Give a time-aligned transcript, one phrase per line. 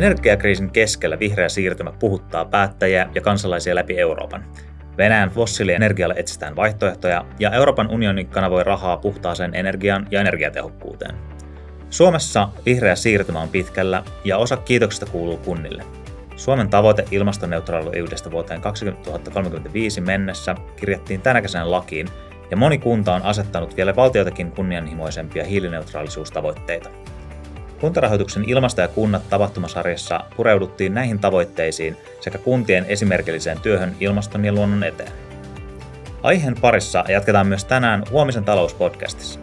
[0.00, 4.44] Energiakriisin keskellä vihreä siirtymä puhuttaa päättäjiä ja kansalaisia läpi Euroopan.
[4.98, 11.14] Venäjän fossiilienergialle etsitään vaihtoehtoja ja Euroopan unioni kanavoi rahaa puhtaaseen energiaan ja energiatehokkuuteen.
[11.90, 15.84] Suomessa vihreä siirtymä on pitkällä ja osa kiitoksesta kuuluu kunnille.
[16.36, 22.08] Suomen tavoite ilmastoneutraaliudesta vuoteen 2035 mennessä kirjattiin tänä kesänä lakiin
[22.50, 26.90] ja moni kunta on asettanut vielä valtiotakin kunnianhimoisempia hiilineutraalisuustavoitteita.
[27.80, 34.84] Kuntarahoituksen Ilmasto ja kunnat tapahtumasarjassa pureuduttiin näihin tavoitteisiin sekä kuntien esimerkilliseen työhön ilmaston ja luonnon
[34.84, 35.12] eteen.
[36.22, 39.40] Aiheen parissa jatketaan myös tänään Huomisen talouspodcastissa.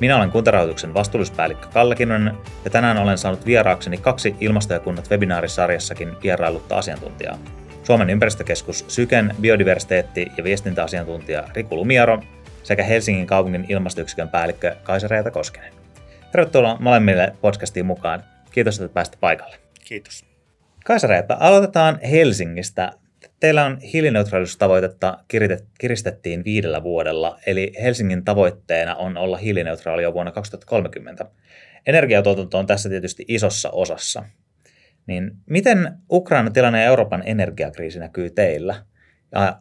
[0.00, 5.10] Minä olen kuntarahoituksen vastuullispäällikkö Kalle Kinnunen ja tänään olen saanut vieraakseni kaksi Ilmasto ja kunnat
[5.10, 7.38] webinaarisarjassakin vierailutta asiantuntijaa.
[7.82, 12.20] Suomen ympäristökeskus Syken biodiversiteetti- ja viestintäasiantuntija Riku Lumiaro
[12.62, 15.79] sekä Helsingin kaupungin ilmastoyksikön päällikkö Kaisa Reeta Koskinen.
[16.32, 18.24] Tervetuloa molemmille podcastiin mukaan.
[18.52, 19.56] Kiitos, että pääsitte paikalle.
[19.84, 20.24] Kiitos.
[20.84, 22.92] Kaisa Reeta, aloitetaan Helsingistä.
[23.40, 25.18] Teillä on hiilineutraalisuustavoitetta
[25.78, 31.24] kiristettiin viidellä vuodella, eli Helsingin tavoitteena on olla hiilineutraali jo vuonna 2030.
[31.86, 34.24] Energiatuotanto on tässä tietysti isossa osassa.
[35.06, 38.84] Niin miten Ukrainan tilanne ja Euroopan energiakriisi näkyy teillä?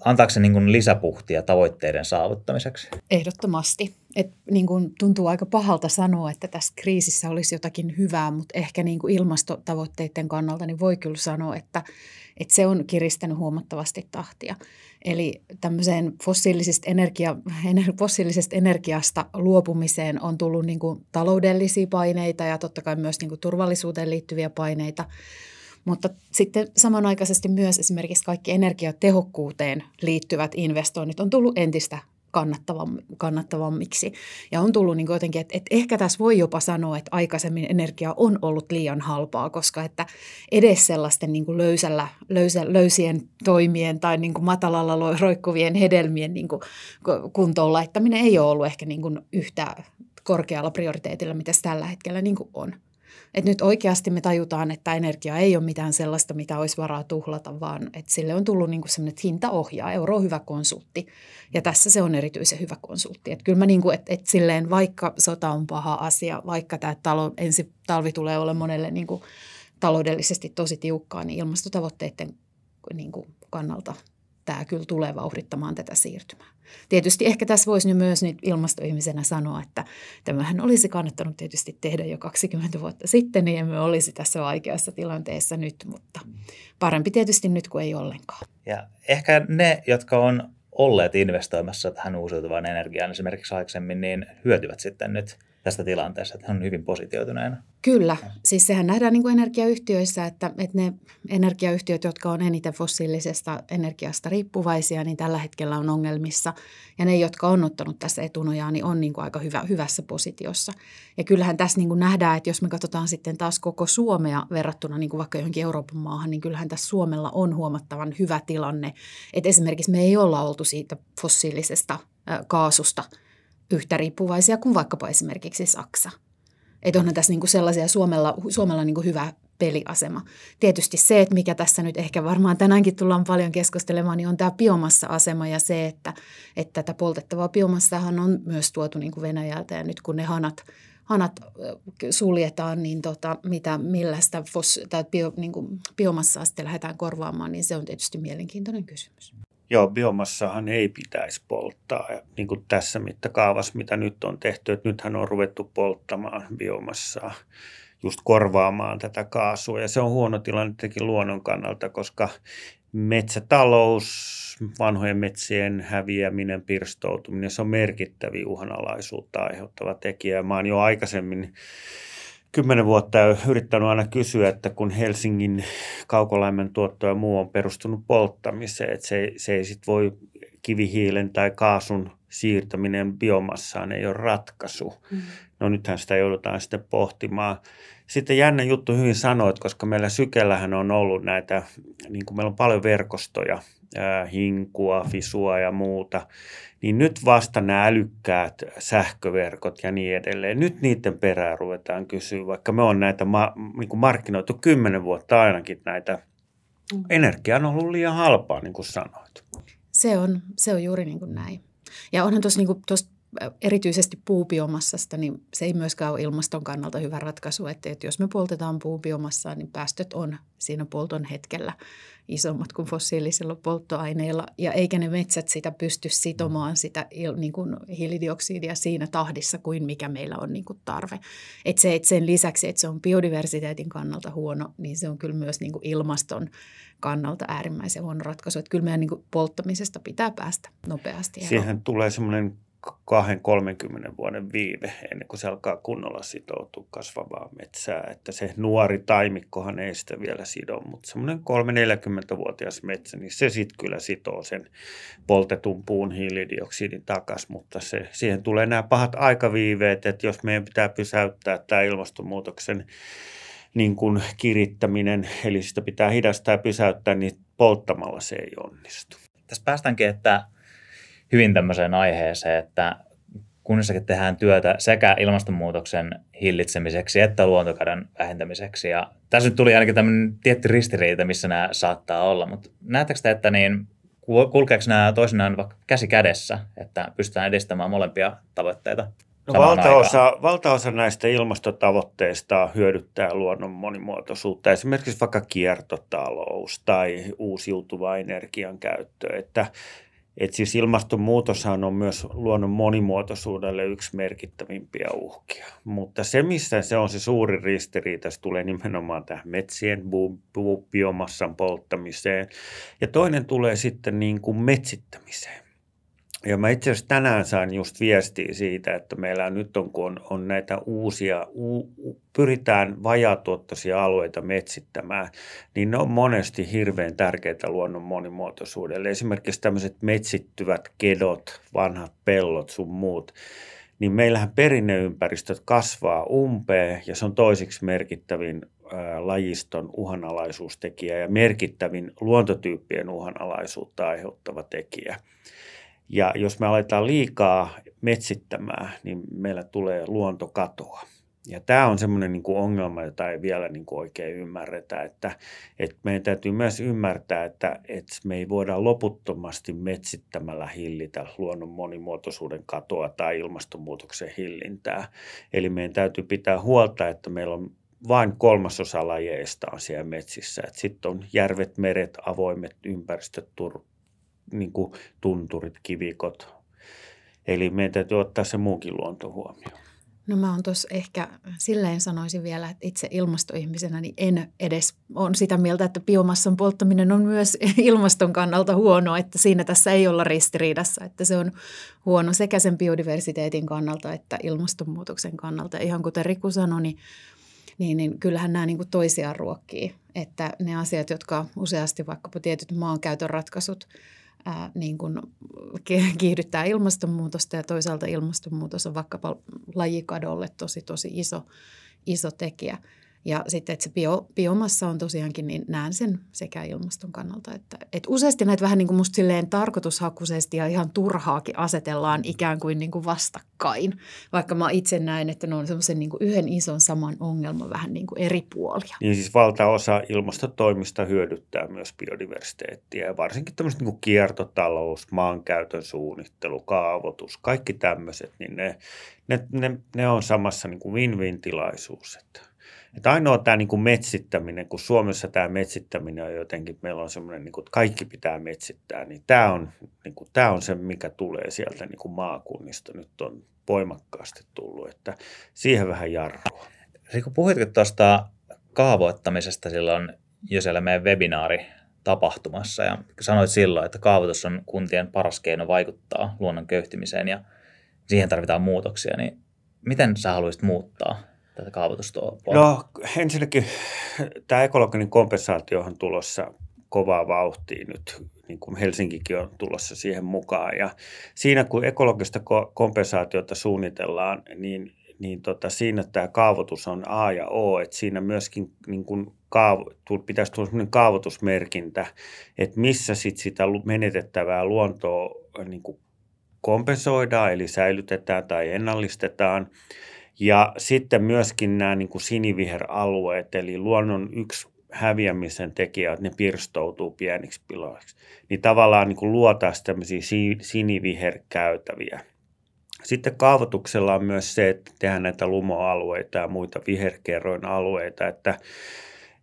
[0.05, 2.87] Antaako se niin lisäpuhtia tavoitteiden saavuttamiseksi?
[3.11, 3.98] Ehdottomasti.
[4.15, 8.83] Et niin kuin tuntuu aika pahalta sanoa, että tässä kriisissä olisi jotakin hyvää, mutta ehkä
[8.83, 11.83] niin kuin ilmastotavoitteiden kannalta niin voi kyllä sanoa, että,
[12.37, 14.55] että se on kiristänyt huomattavasti tahtia.
[15.05, 17.35] Eli tämmöiseen fossiilisesta, energia,
[17.99, 23.39] fossiilisesta energiasta luopumiseen on tullut niin kuin taloudellisia paineita ja totta kai myös niin kuin
[23.39, 25.05] turvallisuuteen liittyviä paineita.
[25.85, 31.97] Mutta sitten samanaikaisesti myös esimerkiksi kaikki energiatehokkuuteen liittyvät investoinnit on tullut entistä
[33.17, 34.13] kannattavammiksi.
[34.51, 38.13] Ja on tullut niin jotenkin, että, että ehkä tässä voi jopa sanoa, että aikaisemmin energia
[38.17, 40.05] on ollut liian halpaa, koska että
[40.51, 46.47] edes sellaisten niin löysällä, löysä, löysien toimien tai niin matalalla roikkuvien hedelmien niin
[47.33, 49.01] kuntoon laittaminen ei ole ollut ehkä niin
[49.33, 49.75] yhtä
[50.23, 52.73] korkealla prioriteetilla, mitä se tällä hetkellä niin on.
[53.33, 57.59] Et nyt oikeasti me tajutaan, että energia ei ole mitään sellaista, mitä olisi varaa tuhlata,
[57.59, 59.93] vaan että sille on tullut niin sellainen, että hinta ohjaa.
[59.93, 61.07] Euro on hyvä konsultti
[61.53, 63.31] ja tässä se on erityisen hyvä konsultti.
[63.31, 66.95] Että kyllä mä niin kuin, että, että silleen vaikka sota on paha asia, vaikka tämä
[67.03, 69.21] talo, ensi talvi tulee olemaan monelle niin kuin
[69.79, 72.33] taloudellisesti tosi tiukkaa, niin ilmastotavoitteiden
[72.93, 73.93] niin kuin kannalta
[74.49, 76.47] tämä kyllä tulee vauhdittamaan tätä siirtymää.
[76.89, 79.85] Tietysti ehkä tässä voisi myös nyt ilmastoihmisenä sanoa, että
[80.23, 85.57] tämähän olisi kannattanut tietysti tehdä jo 20 vuotta sitten, niin emme olisi tässä vaikeassa tilanteessa
[85.57, 86.19] nyt, mutta
[86.79, 88.41] parempi tietysti nyt kuin ei ollenkaan.
[88.65, 95.13] Ja ehkä ne, jotka on olleet investoimassa tähän uusiutuvaan energiaan esimerkiksi aikaisemmin, niin hyötyvät sitten
[95.13, 97.63] nyt– tästä tilanteesta, että hän on hyvin positioituneena.
[97.81, 100.93] Kyllä, siis sehän nähdään niin kuin energiayhtiöissä, että, että ne
[101.29, 106.53] energiayhtiöt, jotka on eniten fossiilisesta energiasta riippuvaisia, niin tällä hetkellä on ongelmissa.
[106.97, 110.71] Ja ne, jotka on ottanut tässä etunojaa, niin on niin kuin aika hyvä, hyvässä positiossa.
[111.17, 114.97] Ja kyllähän tässä niin kuin nähdään, että jos me katsotaan sitten taas koko Suomea verrattuna
[114.97, 118.93] niin kuin vaikka johonkin Euroopan maahan, niin kyllähän tässä Suomella on huomattavan hyvä tilanne.
[119.33, 121.99] Että esimerkiksi me ei olla oltu siitä fossiilisesta
[122.47, 123.03] kaasusta–
[123.71, 126.09] yhtä riippuvaisia kuin vaikkapa esimerkiksi Saksa.
[126.83, 130.21] Että onhan tässä niinku sellaisia Suomella, Suomella niinku hyvä peliasema.
[130.59, 134.51] Tietysti se, että mikä tässä nyt ehkä varmaan tänäänkin tullaan paljon keskustelemaan, niin on tämä
[134.51, 136.13] biomassa-asema ja se, että,
[136.55, 140.63] että tätä poltettavaa biomassahan on myös tuotu niin kuin Venäjältä ja nyt kun ne hanat,
[141.03, 141.39] hanat
[142.11, 147.51] suljetaan, niin tota, mitä, millä sitä fos, tai bio, niin kuin biomassaa sitten lähdetään korvaamaan,
[147.51, 149.33] niin se on tietysti mielenkiintoinen kysymys.
[149.69, 154.71] Joo, biomassahan ei pitäisi polttaa, niin kuin tässä mittakaavassa, mitä nyt on tehty.
[154.71, 157.33] Että nythän on ruvettu polttamaan biomassaa
[158.03, 159.81] just korvaamaan tätä kaasua.
[159.81, 162.29] Ja se on huono tilanne tietenkin luonnon kannalta, koska
[162.91, 164.39] metsätalous,
[164.79, 170.43] vanhojen metsien häviäminen, pirstoutuminen, se on merkittäviä uhanalaisuutta aiheuttava tekijä.
[170.43, 171.53] Mä oon jo aikaisemmin
[172.51, 175.63] kymmenen vuotta yrittänyt aina kysyä, että kun Helsingin
[176.07, 180.13] kaukolämmön tuotto ja muu on perustunut polttamiseen, että se, se ei sit voi
[180.61, 184.93] kivihiilen tai kaasun siirtäminen biomassaan ei ole ratkaisu.
[185.11, 185.21] Mm.
[185.59, 187.57] No nythän sitä joudutaan sitten pohtimaan.
[188.07, 191.63] Sitten jännä juttu hyvin sanoit, koska meillä Sykellähän on ollut näitä,
[192.09, 193.61] niin kuin meillä on paljon verkostoja,
[194.31, 196.27] hinkua, fisua ja muuta,
[196.81, 202.71] niin nyt vasta nämä älykkäät sähköverkot ja niin edelleen, nyt niiden perään ruvetaan kysyä, vaikka
[202.71, 206.19] me on näitä ma- niin kuin markkinoitu kymmenen vuotta ainakin näitä,
[206.93, 207.03] mm.
[207.09, 209.43] energia on ollut liian halpaa, niin kuin sanoit.
[209.91, 211.63] Se on, se on juuri niin kuin näin.
[212.11, 212.81] Ja onhan tuossa niin
[213.61, 218.27] erityisesti puubiomassasta, niin se ei myöskään ole ilmaston kannalta hyvä ratkaisu, että, että jos me
[218.27, 221.73] poltetaan puubiomassaa, niin päästöt on siinä polton hetkellä
[222.27, 228.75] isommat kuin fossiilisilla polttoaineilla, ja eikä ne metsät sitä pysty sitomaan sitä niin kuin hiilidioksidia
[228.75, 231.19] siinä tahdissa kuin mikä meillä on niin kuin tarve.
[231.65, 235.35] Et se, et sen lisäksi, että se on biodiversiteetin kannalta huono, niin se on kyllä
[235.35, 236.49] myös niin kuin ilmaston
[236.99, 238.59] kannalta äärimmäisen huono ratkaisu.
[238.59, 241.41] Että kyllä meidän niin kuin polttamisesta pitää päästä nopeasti.
[241.41, 248.11] Siihen tulee semmoinen 20-30 vuoden viive ennen kuin se alkaa kunnolla sitoutua kasvavaan metsään.
[248.11, 253.77] Että se nuori taimikkohan ei sitä vielä sido, mutta semmoinen 3-40-vuotias metsä, niin se sitten
[253.79, 254.69] kyllä sitoo sen
[255.27, 260.89] poltetun puun hiilidioksidin takaisin, mutta se, siihen tulee nämä pahat aikaviiveet, että jos meidän pitää
[260.89, 262.85] pysäyttää tämä ilmastonmuutoksen
[263.73, 269.17] niin kuin kirittäminen, eli sitä pitää hidastaa ja pysäyttää, niin polttamalla se ei onnistu.
[269.47, 270.43] Tässä päästäänkin, että
[271.31, 272.95] hyvin tämmöiseen aiheeseen, että
[273.63, 278.89] kunnissakin tehdään työtä sekä ilmastonmuutoksen hillitsemiseksi että luontokadon vähentämiseksi.
[278.89, 283.31] Ja tässä nyt tuli ainakin tämmöinen tietty ristiriita, missä nämä saattaa olla, mutta näettekö te,
[283.31, 283.87] että niin,
[284.51, 289.07] kulkeeko nämä toisinaan vaikka käsi kädessä, että pystytään edistämään molempia tavoitteita?
[289.47, 299.37] No valtaosa, valtaosa näistä ilmastotavoitteista hyödyttää luonnon monimuotoisuutta, esimerkiksi vaikka kiertotalous tai uusiutuva energian käyttö.
[299.37, 299.65] Että
[300.39, 305.65] et siis ilmastonmuutoshan on myös luonnon monimuotoisuudelle yksi merkittävimpiä uhkia.
[305.83, 310.03] Mutta se, missä se on se suuri ristiriita, se tulee nimenomaan tähän metsien
[310.91, 312.47] biomassan polttamiseen.
[313.01, 315.68] Ja toinen tulee sitten niin kuin metsittämiseen.
[316.45, 320.19] Ja mä itse asiassa tänään sain just viestiä siitä, että meillä nyt on, kun on,
[320.29, 321.89] on näitä uusia, u,
[322.35, 325.29] pyritään vajaatuottoisia alueita metsittämään,
[325.75, 329.09] niin ne on monesti hirveän tärkeitä luonnon monimuotoisuudelle.
[329.09, 333.33] Esimerkiksi tämmöiset metsittyvät kedot, vanhat pellot sun muut,
[333.99, 338.61] niin meillähän perinneympäristöt kasvaa umpeen ja se on toisiksi merkittävin
[339.19, 345.17] lajiston uhanalaisuustekijä ja merkittävin luontotyyppien uhanalaisuutta aiheuttava tekijä.
[346.09, 351.01] Ja jos me aletaan liikaa metsittämään, niin meillä tulee luontokatoa.
[351.47, 355.31] Ja tämä on semmoinen niin ongelma, jota ei vielä niin kuin oikein ymmärretä, että,
[355.79, 362.63] että meidän täytyy myös ymmärtää, että, että me ei voida loputtomasti metsittämällä hillitä luonnon monimuotoisuuden
[362.65, 365.11] katoa tai ilmastonmuutoksen hillintää.
[365.53, 367.71] Eli meidän täytyy pitää huolta, että meillä on
[368.07, 370.61] vain kolmasosa lajeista on siellä metsissä.
[370.71, 373.49] Sitten on järvet, meret, avoimet ympäristöt,
[374.51, 374.91] niin kuin
[375.21, 376.53] tunturit, kivikot.
[377.47, 379.79] Eli meidän täytyy ottaa se muukin luonto huomioon.
[380.29, 385.35] No mä oon tuossa ehkä silleen sanoisin vielä, että itse ilmastoihmisenä niin en edes on
[385.35, 390.23] sitä mieltä, että biomassan polttaminen on myös ilmaston kannalta huono, että siinä tässä ei olla
[390.23, 391.51] ristiriidassa, että se on
[392.05, 395.77] huono sekä sen biodiversiteetin kannalta että ilmastonmuutoksen kannalta.
[395.77, 396.97] Ihan kuten Riku sanoi, niin,
[397.77, 402.71] niin, niin kyllähän nämä niin kuin toisiaan ruokkii, että ne asiat, jotka useasti vaikkapa tietyt
[402.71, 403.87] maankäytön ratkaisut–
[404.45, 405.21] ää, niin kuin
[406.17, 409.37] kiihdyttää ilmastonmuutosta ja toisaalta ilmastonmuutos on vaikkapa
[409.75, 411.45] lajikadolle tosi tosi iso,
[412.05, 412.77] iso tekijä.
[413.25, 417.53] Ja sitten, että se bio, biomassa on tosiaankin, niin näen sen sekä ilmaston kannalta.
[417.53, 422.59] Että, että useasti näitä vähän niin kuin musta silleen tarkoitushakuisesti ja ihan turhaakin asetellaan ikään
[422.59, 423.93] kuin, niin kuin vastakkain.
[424.31, 427.93] Vaikka mä itse näen, että ne on semmoisen niin kuin yhden ison saman ongelman vähän
[427.93, 428.95] niin kuin eri puolia.
[429.01, 436.59] Niin siis valtaosa ilmastotoimista hyödyttää myös biodiversiteettiä ja varsinkin tämmöiset niin kuin kiertotalous, maankäytön suunnittelu,
[436.59, 438.77] kaavoitus, kaikki tämmöiset, niin ne,
[439.27, 442.15] ne, ne, ne on samassa niin kuin win-win-tilaisuus.
[442.15, 442.48] Että
[442.97, 447.45] että ainoa tämä niin kuin metsittäminen, kun Suomessa tämä metsittäminen on jotenkin, meillä on semmoinen,
[447.45, 449.69] niin että kaikki pitää metsittää, niin tämä on,
[450.03, 452.91] niin kuin, tämä on se, mikä tulee sieltä niin kuin maakunnista.
[452.95, 455.17] Nyt on voimakkaasti tullut, että
[455.53, 456.67] siihen vähän jarrua.
[457.13, 458.25] Riku, puhuitko tuosta
[458.73, 460.13] kaavoittamisesta silloin
[460.49, 461.65] jo siellä meidän webinaari
[462.03, 467.43] tapahtumassa ja sanoit silloin, että kaavoitus on kuntien paras keino vaikuttaa luonnon köyhtymiseen ja
[468.07, 469.37] siihen tarvitaan muutoksia, niin
[469.85, 471.28] miten sä haluaisit muuttaa
[471.59, 472.19] tätä kaavoitusta
[472.53, 472.83] No
[473.17, 473.65] ensinnäkin
[474.47, 476.53] tämä ekologinen kompensaatio on tulossa
[476.89, 480.77] kovaa vauhtia nyt, niin kuin Helsinkikin on tulossa siihen mukaan.
[480.77, 480.89] Ja
[481.35, 482.39] siinä kun ekologista
[482.73, 488.71] kompensaatiota suunnitellaan, niin, niin tota, siinä tämä kaavoitus on A ja O, että siinä myöskin
[488.87, 489.91] niin kuin kaavo,
[490.25, 492.05] pitäisi tulla sellainen kaavoitusmerkintä,
[492.57, 495.35] että missä sit sitä menetettävää luontoa
[495.65, 495.99] niin kuin
[496.61, 499.69] kompensoidaan, eli säilytetään tai ennallistetaan–
[500.39, 507.11] ja sitten myöskin nämä niin kuin siniviheralueet, eli luonnon yksi häviämisen tekijä, että ne pirstoutuu
[507.11, 508.15] pieniksi piloiksi.
[508.49, 510.19] Niin tavallaan niin kuin luotaisiin tämmöisiä
[510.61, 512.19] siniviherkäytäviä.
[513.03, 518.57] Sitten kaavoituksella on myös se, että tehdään näitä lumoalueita ja muita viherkerroin alueita, että,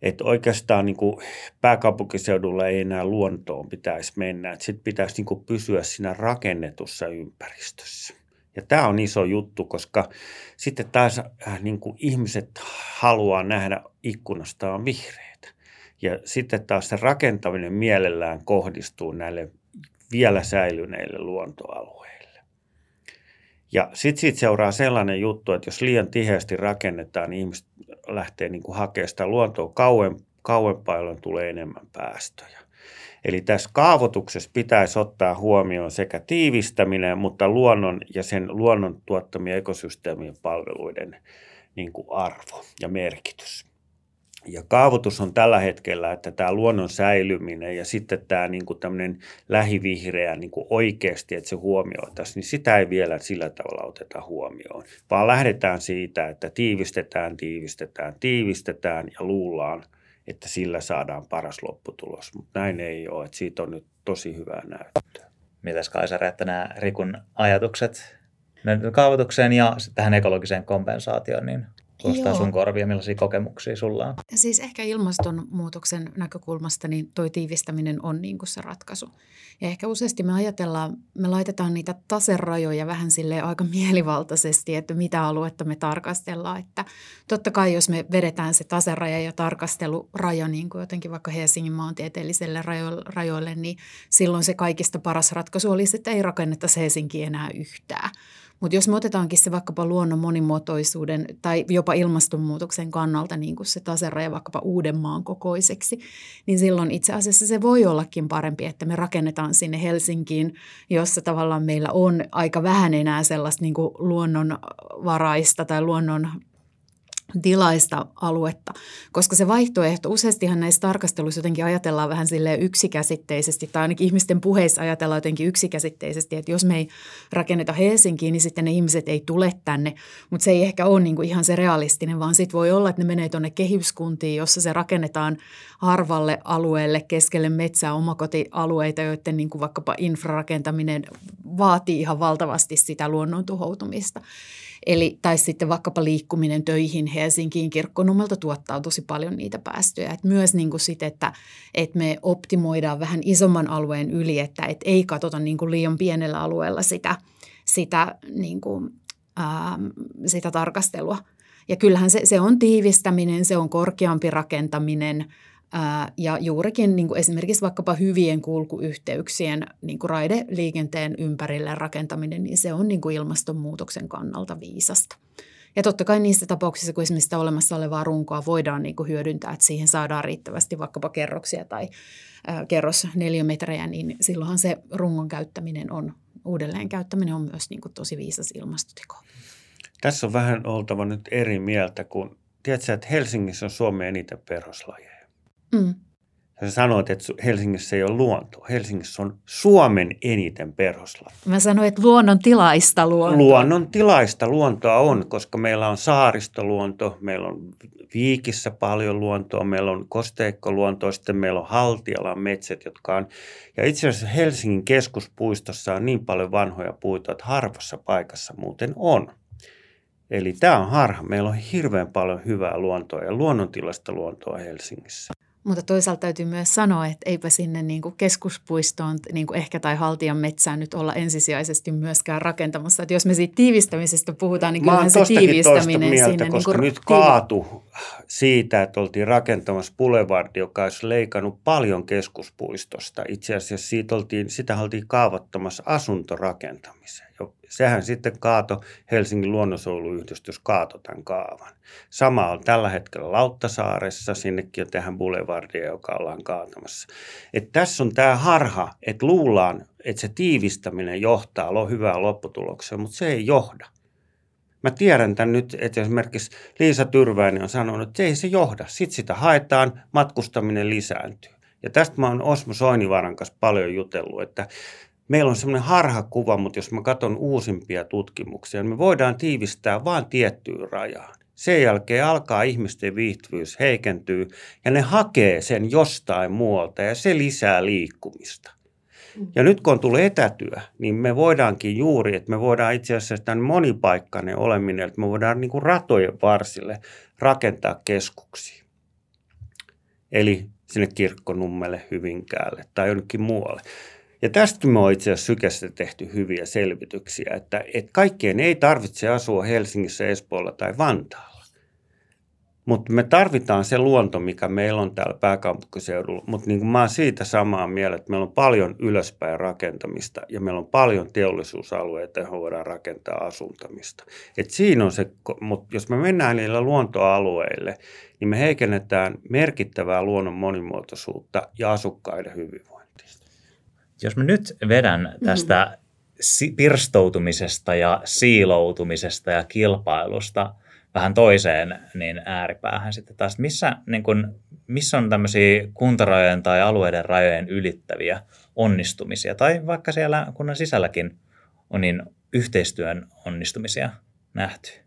[0.01, 1.17] että oikeastaan niin kuin
[1.61, 8.13] pääkaupunkiseudulla ei enää luontoon pitäisi mennä, sitten pitäisi niin kuin pysyä siinä rakennetussa ympäristössä.
[8.57, 10.09] Ja tämä on iso juttu, koska
[10.57, 12.49] sitten taas äh, niin kuin ihmiset
[12.99, 15.47] haluaa nähdä ikkunastaan vihreitä.
[16.01, 19.49] Ja sitten taas se rakentaminen mielellään kohdistuu näille
[20.11, 22.39] vielä säilyneille luontoalueille.
[23.71, 27.67] Ja sitten siitä seuraa sellainen juttu, että jos liian tiheästi rakennetaan, niin ihmiset
[28.07, 29.71] lähtee niin kuin hakemaan sitä luontoa
[30.41, 32.56] kauempaa, jolloin tulee enemmän päästöjä.
[33.27, 40.33] Eli tässä kaavoituksessa pitäisi ottaa huomioon sekä tiivistäminen, mutta luonnon ja sen luonnon tuottamien ekosysteemien
[40.41, 41.15] palveluiden
[41.75, 43.65] niin kuin arvo ja merkitys.
[44.45, 49.19] Ja kaavoitus on tällä hetkellä, että tämä luonnon säilyminen ja sitten tämä niin kuin tämmöinen
[49.49, 54.83] lähivihreä niin kuin oikeasti, että se huomioitaisiin, niin sitä ei vielä sillä tavalla oteta huomioon,
[55.11, 59.83] vaan lähdetään siitä, että tiivistetään, tiivistetään, tiivistetään ja luullaan–
[60.27, 62.31] että sillä saadaan paras lopputulos.
[62.35, 65.31] Mutta näin ei ole, että siitä on nyt tosi hyvää näyttöä.
[65.61, 68.17] Mitäs Kaisa että nämä Rikun ajatukset
[68.91, 71.65] kaavoitukseen ja tähän ekologiseen kompensaatioon, niin
[72.01, 74.13] kuulostaa sun korvia, millaisia kokemuksia sulla on?
[74.35, 79.09] Siis ehkä ilmastonmuutoksen näkökulmasta niin toi tiivistäminen on niin kuin se ratkaisu.
[79.61, 85.23] Ja ehkä useasti me ajatellaan, me laitetaan niitä taserajoja vähän sille aika mielivaltaisesti, että mitä
[85.23, 86.59] aluetta me tarkastellaan.
[86.59, 86.85] Että
[87.27, 92.61] totta kai jos me vedetään se taseraja ja tarkasteluraja niin kuin jotenkin vaikka Helsingin maantieteelliselle
[93.05, 93.77] rajoille, niin
[94.09, 98.09] silloin se kaikista paras ratkaisu olisi, että ei rakennettaisi Helsinkiin enää yhtään.
[98.59, 103.79] Mutta jos me otetaankin se vaikkapa luonnon monimuotoisuuden tai jopa ilmastonmuutoksen kannalta niin kuin se
[103.79, 105.99] taseraja vaikkapa Uudenmaan kokoiseksi,
[106.45, 110.53] niin silloin itse asiassa se voi ollakin parempi, että me rakennetaan sinne Helsinkiin,
[110.89, 116.29] jossa tavallaan meillä on aika vähän enää sellaista niin kuin luonnonvaraista tai luonnon
[117.41, 118.73] tilaista aluetta,
[119.11, 124.81] koska se vaihtoehto, useastihan näissä tarkasteluissa jotenkin ajatellaan vähän sille yksikäsitteisesti, tai ainakin ihmisten puheissa
[124.81, 126.87] ajatellaan jotenkin yksikäsitteisesti, että jos me ei
[127.33, 129.95] rakenneta Helsinkiin, niin sitten ne ihmiset ei tule tänne,
[130.29, 133.01] mutta se ei ehkä ole niin kuin ihan se realistinen, vaan sitten voi olla, että
[133.01, 135.37] ne menee tuonne kehyskuntiin, jossa se rakennetaan
[135.77, 141.05] harvalle alueelle keskelle metsää omakotialueita, joiden niin kuin vaikkapa infrarakentaminen
[141.57, 144.21] vaatii ihan valtavasti sitä luonnon tuhoutumista.
[144.87, 150.11] Eli, tai sitten vaikkapa liikkuminen töihin Helsinkiin kirkkonummelta tuottaa tosi paljon niitä päästöjä.
[150.11, 151.33] Et myös niin kuin sit, että,
[151.75, 156.39] että me optimoidaan vähän isomman alueen yli, että et ei katsota niin kuin liian pienellä
[156.39, 157.17] alueella sitä,
[157.65, 158.89] sitä, niin kuin,
[159.35, 159.79] ää,
[160.25, 161.17] sitä tarkastelua.
[161.67, 165.25] Ja kyllähän se, se on tiivistäminen, se on korkeampi rakentaminen–
[166.17, 172.73] ja juurikin niin kuin esimerkiksi vaikkapa hyvien kulkuyhteyksien niin kuin raideliikenteen ympärille rakentaminen, niin se
[172.73, 175.17] on niin kuin ilmastonmuutoksen kannalta viisasta.
[175.75, 179.53] Ja totta kai niissä tapauksissa, kun esimerkiksi sitä olemassa olevaa runkoa voidaan niin kuin hyödyntää,
[179.53, 181.89] että siihen saadaan riittävästi vaikkapa kerroksia tai
[182.67, 186.13] kerros neliömetrejä, niin silloinhan se rungon käyttäminen on,
[186.45, 189.15] uudelleen käyttäminen on myös niin kuin tosi viisas ilmastoteko.
[190.01, 195.16] Tässä on vähän oltava nyt eri mieltä, kun tiedätkö, että Helsingissä on Suomen eniten perhoslajeja.
[195.71, 195.93] Mm.
[196.59, 198.65] Sä sanoit, että Helsingissä ei ole luontoa.
[198.69, 201.35] Helsingissä on Suomen eniten perhoslaji.
[201.45, 203.37] Mä sanoin, että luonnon tilaista luontoa.
[203.37, 207.59] Luonnon tilaista luontoa on, koska meillä on saaristoluonto, meillä on
[208.13, 213.27] Viikissä paljon luontoa, meillä on kosteikkoluontoa, sitten meillä on Haltialan metsät, jotka on...
[213.77, 219.31] Ja itse asiassa Helsingin keskuspuistossa on niin paljon vanhoja puita, että harvassa paikassa muuten on.
[220.31, 221.23] Eli tämä on harha.
[221.23, 225.33] Meillä on hirveän paljon hyvää luontoa ja luonnontilasta luontoa Helsingissä.
[225.67, 229.95] Mutta toisaalta täytyy myös sanoa, että eipä sinne niin kuin keskuspuistoon niin kuin ehkä tai
[229.95, 233.03] haltijan metsään nyt olla ensisijaisesti myöskään rakentamassa.
[233.03, 236.49] Että jos me siitä tiivistämisestä puhutaan, niin kyllähän se tiivistäminen mieltä, sinne...
[236.49, 237.83] Koska niin kuin nyt kaatu
[238.27, 243.23] siitä, että oltiin rakentamassa Boulevard, joka olisi leikannut paljon keskuspuistosta.
[243.29, 247.26] Itse asiassa siitä oltiin, sitä oltiin kaavoittamassa asuntorakentamiseen
[247.69, 251.73] sehän sitten kaato, Helsingin luonnonsuojeluyhdistys kaato tämän kaavan.
[252.09, 257.07] Sama on tällä hetkellä Lauttasaaressa, sinnekin on tähän boulevardia, joka ollaan kaatamassa.
[257.53, 263.27] Et tässä on tämä harha, että luullaan, että se tiivistäminen johtaa hyvää lopputulokseen, mutta se
[263.27, 263.87] ei johda.
[264.83, 268.85] Mä tiedän tämän nyt, että esimerkiksi Liisa Tyrväinen on sanonut, että ei se johda.
[268.87, 271.51] Sitten sitä haetaan, matkustaminen lisääntyy.
[271.83, 274.67] Ja tästä mä oon Osmo Soinivaran kanssa paljon jutellut, että
[275.27, 280.25] meillä on semmoinen harhakuva, mutta jos mä katson uusimpia tutkimuksia, niin me voidaan tiivistää vain
[280.25, 281.35] tiettyyn rajaan.
[281.55, 284.47] Sen jälkeen alkaa ihmisten viihtyvyys heikentyy
[284.85, 288.71] ja ne hakee sen jostain muualta ja se lisää liikkumista.
[289.55, 293.45] Ja nyt kun on tullut etätyö, niin me voidaankin juuri, että me voidaan itse asiassa
[293.45, 296.99] tämän monipaikkainen oleminen, että me voidaan niin kuin ratojen varsille
[297.39, 298.83] rakentaa keskuksia.
[300.31, 303.81] Eli sinne kirkkonummelle, Hyvinkäälle tai jonnekin muualle.
[304.41, 309.27] Ja tästä me on itse asiassa Sykästä tehty hyviä selvityksiä, että, että kaikkien ei tarvitse
[309.27, 311.57] asua Helsingissä, Espoolla tai Vantaalla.
[312.85, 316.43] Mutta me tarvitaan se luonto, mikä meillä on täällä pääkaupunkiseudulla.
[316.47, 320.79] Mutta niin mä oon siitä samaa mieltä, että meillä on paljon ylöspäin rakentamista ja meillä
[320.79, 324.25] on paljon teollisuusalueita, joihin voidaan rakentaa asuntamista.
[324.57, 327.97] Et siinä on se, mutta jos me mennään niillä luontoalueille,
[328.39, 332.96] niin me heikennetään merkittävää luonnon monimuotoisuutta ja asukkaiden hyvinvointia.
[334.23, 335.97] Jos mä nyt vedän tästä
[336.69, 336.75] mm.
[336.75, 340.75] pirstoutumisesta ja siiloutumisesta ja kilpailusta
[341.13, 347.25] vähän toiseen niin ääripäähän sitten taas, missä, niin kun, missä on tämmöisiä kuntarajojen tai alueiden
[347.25, 348.41] rajojen ylittäviä
[348.75, 351.37] onnistumisia, tai vaikka siellä kunnan sisälläkin
[351.89, 354.09] on niin yhteistyön onnistumisia
[354.53, 355.06] nähty?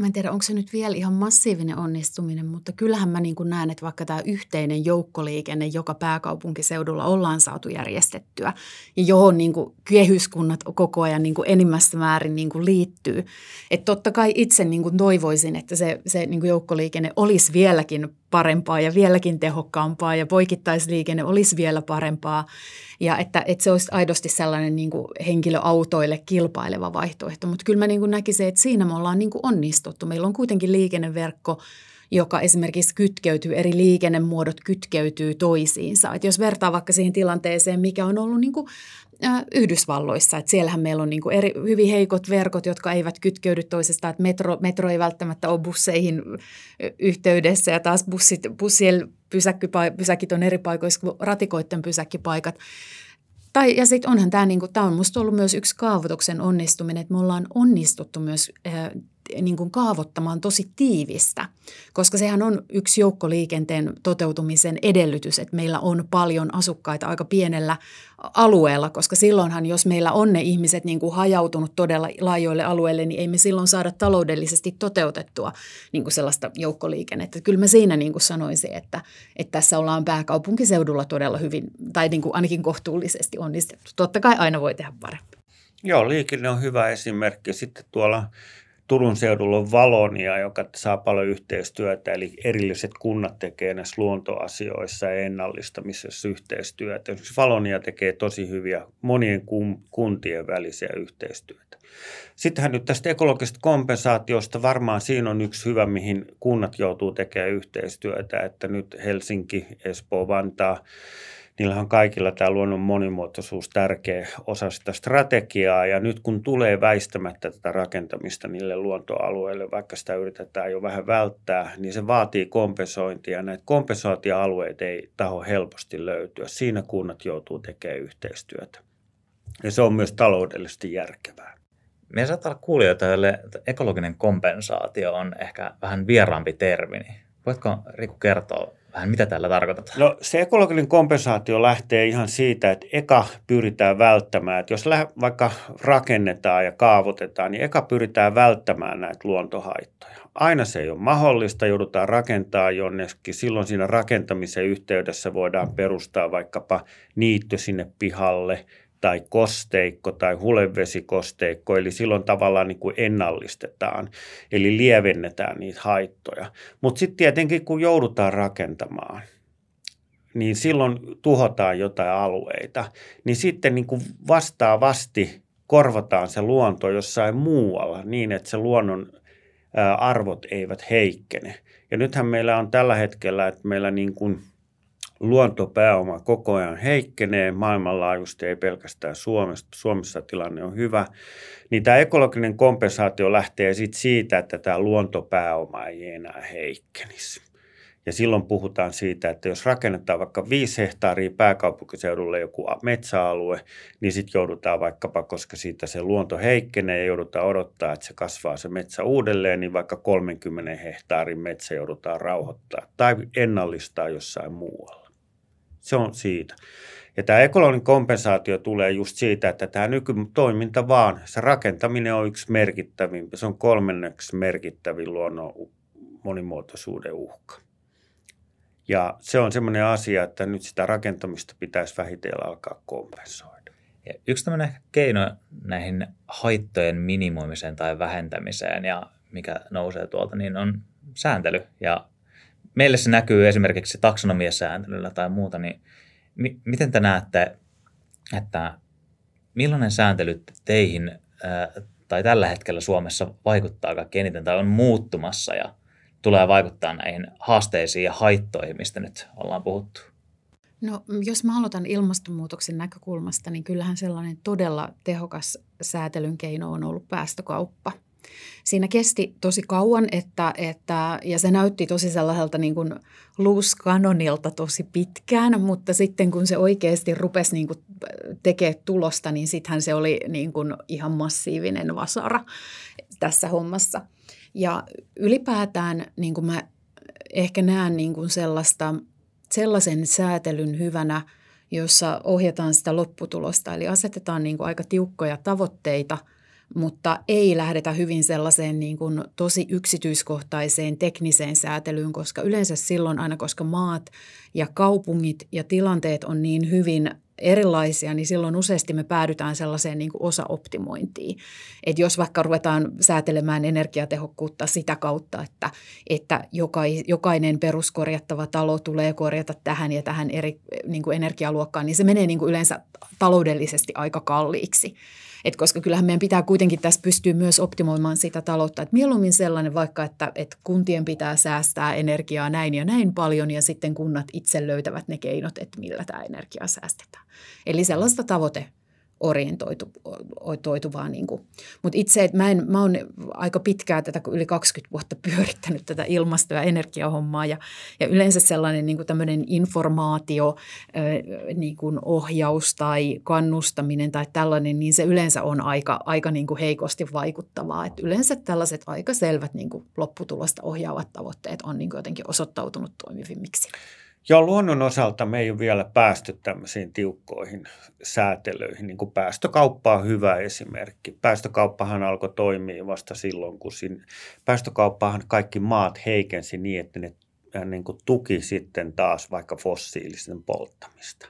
[0.00, 3.50] Mä en tiedä, onko se nyt vielä ihan massiivinen onnistuminen, mutta kyllähän mä niin kuin
[3.50, 8.52] näen, että vaikka tämä yhteinen joukkoliikenne, joka pääkaupunkiseudulla ollaan saatu järjestettyä
[8.96, 13.24] ja johon niin kuin kehyskunnat koko ajan niin kuin enimmästä määrin niin kuin liittyy.
[13.70, 18.08] Että totta kai itse niin kuin toivoisin, että se, se niin kuin joukkoliikenne olisi vieläkin
[18.30, 22.46] parempaa ja vieläkin tehokkaampaa ja poikittaisliikenne olisi vielä parempaa
[23.00, 27.46] ja että, että se olisi aidosti sellainen niin kuin henkilöautoille kilpaileva vaihtoehto.
[27.46, 30.06] Mutta kyllä mä niin kuin näkisin, että siinä me ollaan niin kuin onnistuttu.
[30.06, 31.62] Meillä on kuitenkin liikenneverkko,
[32.10, 36.14] joka esimerkiksi kytkeytyy, eri liikennemuodot kytkeytyy toisiinsa.
[36.14, 38.66] Et jos vertaa vaikka siihen tilanteeseen, mikä on ollut niin kuin
[39.54, 40.36] Yhdysvalloissa.
[40.36, 44.10] Että siellähän meillä on niin kuin eri, hyvin heikot verkot, jotka eivät kytkeydy toisestaan.
[44.10, 46.22] Että metro, metro ei välttämättä ole busseihin
[46.98, 49.08] yhteydessä ja taas bussit, bussien
[49.96, 52.58] pysäkit on eri paikoissa kuin ratikoiden pysäkkipaikat.
[53.52, 57.14] Tai, ja sitten onhan tämä, niinku, tämä on minusta ollut myös yksi kaavoituksen onnistuminen, että
[57.14, 58.90] me ollaan onnistuttu myös äh,
[59.42, 61.48] niin kuin kaavoittamaan tosi tiivistä,
[61.92, 67.76] koska sehän on yksi joukkoliikenteen toteutumisen edellytys, että meillä on paljon asukkaita aika pienellä
[68.18, 73.20] alueella, koska silloinhan, jos meillä on ne ihmiset niin kuin hajautunut todella laajoille alueille, niin
[73.20, 75.52] ei me silloin saada taloudellisesti toteutettua
[75.92, 77.40] niin kuin sellaista joukkoliikennettä.
[77.40, 79.00] Kyllä mä siinä niin kuin sanoisin, että,
[79.36, 83.90] että tässä ollaan pääkaupunkiseudulla todella hyvin, tai niin kuin ainakin kohtuullisesti onnistettu.
[83.96, 85.40] Totta kai aina voi tehdä paremmin.
[85.82, 87.52] Joo, liikenne on hyvä esimerkki.
[87.52, 88.26] Sitten tuolla
[88.90, 95.14] Turun seudulla on Valonia, joka saa paljon yhteistyötä, eli erilliset kunnat tekee näissä luontoasioissa ja
[95.14, 97.12] ennallistamisessa yhteistyötä.
[97.12, 99.42] Esimerkiksi Valonia tekee tosi hyviä monien
[99.90, 101.78] kuntien välisiä yhteistyötä.
[102.36, 108.40] Sittenhän nyt tästä ekologisesta kompensaatiosta varmaan siinä on yksi hyvä, mihin kunnat joutuu tekemään yhteistyötä,
[108.40, 110.84] että nyt Helsinki, Espoo, Vantaa,
[111.60, 115.86] niillä on kaikilla tämä luonnon monimuotoisuus tärkeä osa sitä strategiaa.
[115.86, 121.72] Ja nyt kun tulee väistämättä tätä rakentamista niille luontoalueille, vaikka sitä yritetään jo vähän välttää,
[121.76, 123.42] niin se vaatii kompensointia.
[123.42, 126.48] Näitä kompensaatioalueita ei taho helposti löytyä.
[126.48, 128.80] Siinä kunnat joutuu tekemään yhteistyötä.
[129.62, 131.54] Ja se on myös taloudellisesti järkevää.
[132.14, 137.00] Me saattaa olla kuulijoita, joille ekologinen kompensaatio on ehkä vähän vieraampi termi.
[137.46, 140.00] Voitko Riku kertoa vähän mitä tällä tarkoitetaan?
[140.00, 144.84] No se ekologinen kompensaatio lähtee ihan siitä, että eka pyritään välttämään, että jos
[145.20, 145.50] vaikka
[145.80, 150.16] rakennetaan ja kaavoitetaan, niin eka pyritään välttämään näitä luontohaittoja.
[150.34, 153.34] Aina se ei ole mahdollista, joudutaan rakentaa jonnekin.
[153.34, 158.64] Silloin siinä rakentamisen yhteydessä voidaan perustaa vaikkapa niittö sinne pihalle–
[159.00, 164.08] tai kosteikko tai hulevesikosteikko, eli silloin tavallaan niin kuin ennallistetaan,
[164.52, 166.52] eli lievennetään niitä haittoja.
[166.80, 169.22] Mutta sitten tietenkin, kun joudutaan rakentamaan,
[170.34, 172.84] niin silloin tuhotaan jotain alueita,
[173.24, 179.12] niin sitten niin kuin vastaavasti korvataan se luonto jossain muualla niin, että se luonnon
[179.98, 181.54] arvot eivät heikkene.
[181.90, 184.40] Ja nythän meillä on tällä hetkellä, että meillä niin kuin–
[185.20, 189.66] luontopääoma koko ajan heikkenee maailmanlaajuisesti, ei pelkästään Suomessa.
[189.74, 191.06] Suomessa tilanne on hyvä.
[191.70, 197.50] Niin tämä ekologinen kompensaatio lähtee sit siitä, että tämä luontopääoma ei enää heikkenisi.
[198.06, 203.60] Ja silloin puhutaan siitä, että jos rakennetaan vaikka viisi hehtaaria pääkaupunkiseudulle joku metsäalue,
[204.00, 208.56] niin sitten joudutaan vaikkapa, koska siitä se luonto heikkenee ja joudutaan odottaa, että se kasvaa
[208.56, 215.09] se metsä uudelleen, niin vaikka 30 hehtaarin metsä joudutaan rauhoittaa tai ennallistaa jossain muualla.
[215.90, 216.54] Se on siitä.
[217.16, 222.52] Ja tämä ekologinen kompensaatio tulee just siitä, että tämä nykytoiminta vaan, se rakentaminen on yksi
[222.52, 225.52] merkittävimpi, se on kolmanneksi merkittävin luonnon
[226.24, 227.60] monimuotoisuuden uhka.
[228.88, 233.72] Ja se on semmoinen asia, että nyt sitä rakentamista pitäisi vähitellen alkaa kompensoida.
[234.06, 235.30] Ja yksi tämmöinen keino
[235.64, 240.82] näihin haittojen minimoimiseen tai vähentämiseen ja mikä nousee tuolta, niin on
[241.14, 241.62] sääntely.
[241.80, 242.06] Ja
[242.74, 245.80] meille se näkyy esimerkiksi taksonomiasääntelyllä tai muuta, niin
[246.34, 247.58] mi- miten te näette,
[248.36, 248.78] että
[249.54, 251.68] millainen sääntely teihin ää,
[252.08, 255.74] tai tällä hetkellä Suomessa vaikuttaa kaikkein eniten tai on muuttumassa ja
[256.22, 260.00] tulee vaikuttaa näihin haasteisiin ja haittoihin, mistä nyt ollaan puhuttu?
[260.80, 267.08] No, jos mä aloitan ilmastonmuutoksen näkökulmasta, niin kyllähän sellainen todella tehokas säätelyn keino on ollut
[267.08, 267.92] päästökauppa–
[268.64, 272.94] Siinä kesti tosi kauan, että, että, ja se näytti tosi sellaiselta niin kuin
[273.38, 277.78] loose canonilta tosi pitkään, mutta sitten kun se oikeasti rupesi niin kuin
[278.42, 282.44] tekemään tulosta, niin sittenhän se oli niin kuin ihan massiivinen vasara
[283.20, 284.00] tässä hommassa.
[284.54, 284.84] Ja
[285.16, 286.62] ylipäätään niin kuin mä
[287.34, 288.94] ehkä näen niin kuin sellaista,
[289.52, 291.22] sellaisen säätelyn hyvänä,
[291.70, 296.18] jossa ohjataan sitä lopputulosta, eli asetetaan niin kuin aika tiukkoja tavoitteita–
[296.74, 303.36] mutta ei lähdetä hyvin sellaiseen niin kuin tosi yksityiskohtaiseen tekniseen säätelyyn, koska yleensä silloin aina,
[303.36, 304.10] koska maat
[304.54, 310.10] ja kaupungit ja tilanteet on niin hyvin erilaisia, niin silloin useasti me päädytään sellaiseen niin
[310.10, 311.38] kuin osaoptimointiin.
[311.86, 315.70] Että jos vaikka ruvetaan säätelemään energiatehokkuutta sitä kautta, että,
[316.10, 316.44] että
[317.08, 322.26] jokainen peruskorjattava talo tulee korjata tähän ja tähän eri niin kuin energialuokkaan, niin se menee
[322.26, 322.80] niin kuin yleensä
[323.18, 324.94] taloudellisesti aika kalliiksi.
[325.44, 328.82] Et koska kyllähän meidän pitää kuitenkin tässä pystyä myös optimoimaan sitä taloutta.
[328.82, 333.62] Et mieluummin sellainen vaikka, että, että kuntien pitää säästää energiaa näin ja näin paljon ja
[333.62, 337.24] sitten kunnat itse löytävät ne keinot, että millä tämä energiaa säästetään.
[337.66, 338.66] Eli sellaista tavoite
[339.20, 341.08] orientoituvaa.
[341.08, 341.26] Niin.
[341.82, 342.96] Mutta itse, että mä, en, mä oon
[343.34, 347.56] aika pitkään tätä, yli 20 vuotta pyörittänyt tätä ilmasto- ja energiahommaa ja,
[348.00, 350.56] ja yleensä sellainen niin tämmöinen informaatio,
[351.54, 356.60] niin kuin ohjaus tai kannustaminen tai tällainen, niin se yleensä on aika, aika niin kuin
[356.60, 357.86] heikosti vaikuttavaa.
[357.86, 362.92] Et yleensä tällaiset aika selvät niin kuin lopputulosta ohjaavat tavoitteet on niin kuin jotenkin osoittautunut
[363.06, 363.68] toimivimmiksi.
[364.28, 367.64] Joo, luonnon osalta me ei ole vielä päästy tämmöisiin tiukkoihin
[368.02, 368.86] säätelöihin.
[368.86, 371.18] Niin kuin päästökauppa on hyvä esimerkki.
[371.22, 374.04] Päästökauppahan alkoi toimia vasta silloin, kun siinä,
[374.44, 377.14] päästökauppahan kaikki maat heikensi niin, että ne
[377.56, 381.28] äh, niin kuin tuki sitten taas vaikka fossiilisten polttamista,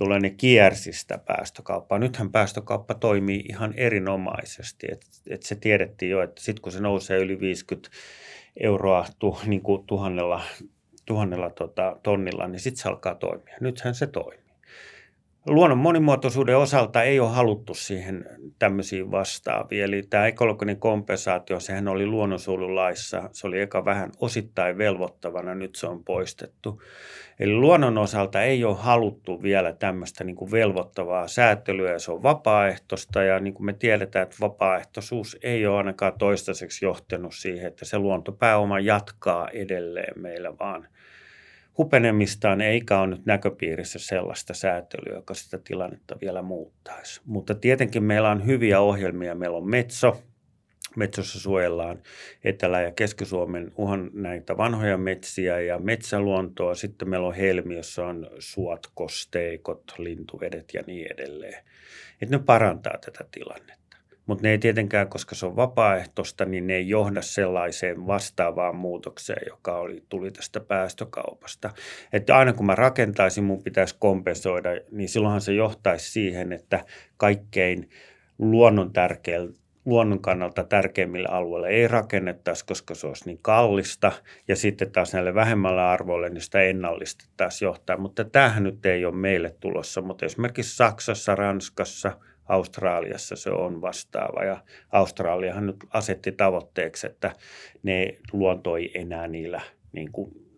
[0.00, 1.98] jolloin ne kiersi sitä päästökauppaa.
[1.98, 4.86] Nythän päästökauppa toimii ihan erinomaisesti.
[4.92, 7.90] Et, et se tiedettiin jo, että sitten kun se nousee yli 50
[8.60, 10.42] euroa tu, niin kuin tuhannella
[11.06, 13.56] tuhannella tota, tonnilla, niin sitten se alkaa toimia.
[13.60, 14.50] Nythän se toimii.
[15.46, 18.26] Luonnon monimuotoisuuden osalta ei ole haluttu siihen
[18.58, 19.84] tämmöisiin vastaaviin.
[19.84, 25.86] Eli tämä ekologinen kompensaatio, sehän oli luonnonsuojelulaissa, se oli eka vähän osittain velvoittavana, nyt se
[25.86, 26.82] on poistettu.
[27.40, 32.22] Eli luonnon osalta ei ole haluttu vielä tämmöistä niin kuin velvoittavaa säätelyä, ja se on
[32.22, 37.84] vapaaehtoista, ja niin kuin me tiedetään, että vapaaehtoisuus ei ole ainakaan toistaiseksi johtanut siihen, että
[37.84, 40.86] se luontopääoma jatkaa edelleen meillä, vaan–
[41.78, 47.20] hupenemistaan, eikä ole nyt näköpiirissä sellaista säätelyä, joka sitä tilannetta vielä muuttaisi.
[47.24, 49.34] Mutta tietenkin meillä on hyviä ohjelmia.
[49.34, 50.22] Meillä on Metso,
[50.96, 52.02] Metsossa suojellaan
[52.44, 56.74] Etelä- ja Keski-Suomen uhan näitä vanhoja metsiä ja metsäluontoa.
[56.74, 61.64] Sitten meillä on Helmi, jossa on suot, kosteikot, lintuvedet ja niin edelleen.
[62.22, 63.80] Että ne parantaa tätä tilannetta.
[64.26, 69.42] Mutta ne ei tietenkään, koska se on vapaaehtoista, niin ne ei johda sellaiseen vastaavaan muutokseen,
[69.48, 71.70] joka oli, tuli tästä päästökaupasta.
[72.12, 76.84] Että aina kun mä rakentaisin, mun pitäisi kompensoida, niin silloinhan se johtaisi siihen, että
[77.16, 77.90] kaikkein
[78.38, 79.52] luonnon tärkeillä
[79.84, 84.12] luonnon kannalta tärkeimmille alueille ei rakennettaisi, koska se olisi niin kallista.
[84.48, 87.96] Ja sitten taas näille vähemmällä arvoille niin sitä ennallistettaisiin johtaa.
[87.96, 90.02] Mutta tämähän nyt ei ole meille tulossa.
[90.02, 92.12] Mutta esimerkiksi Saksassa, Ranskassa–
[92.50, 94.44] Australiassa se on vastaava.
[94.44, 94.62] Ja
[94.92, 97.32] Australiahan nyt asetti tavoitteeksi, että
[97.82, 99.60] ne luonto ei enää niillä
[99.92, 100.49] niin kuin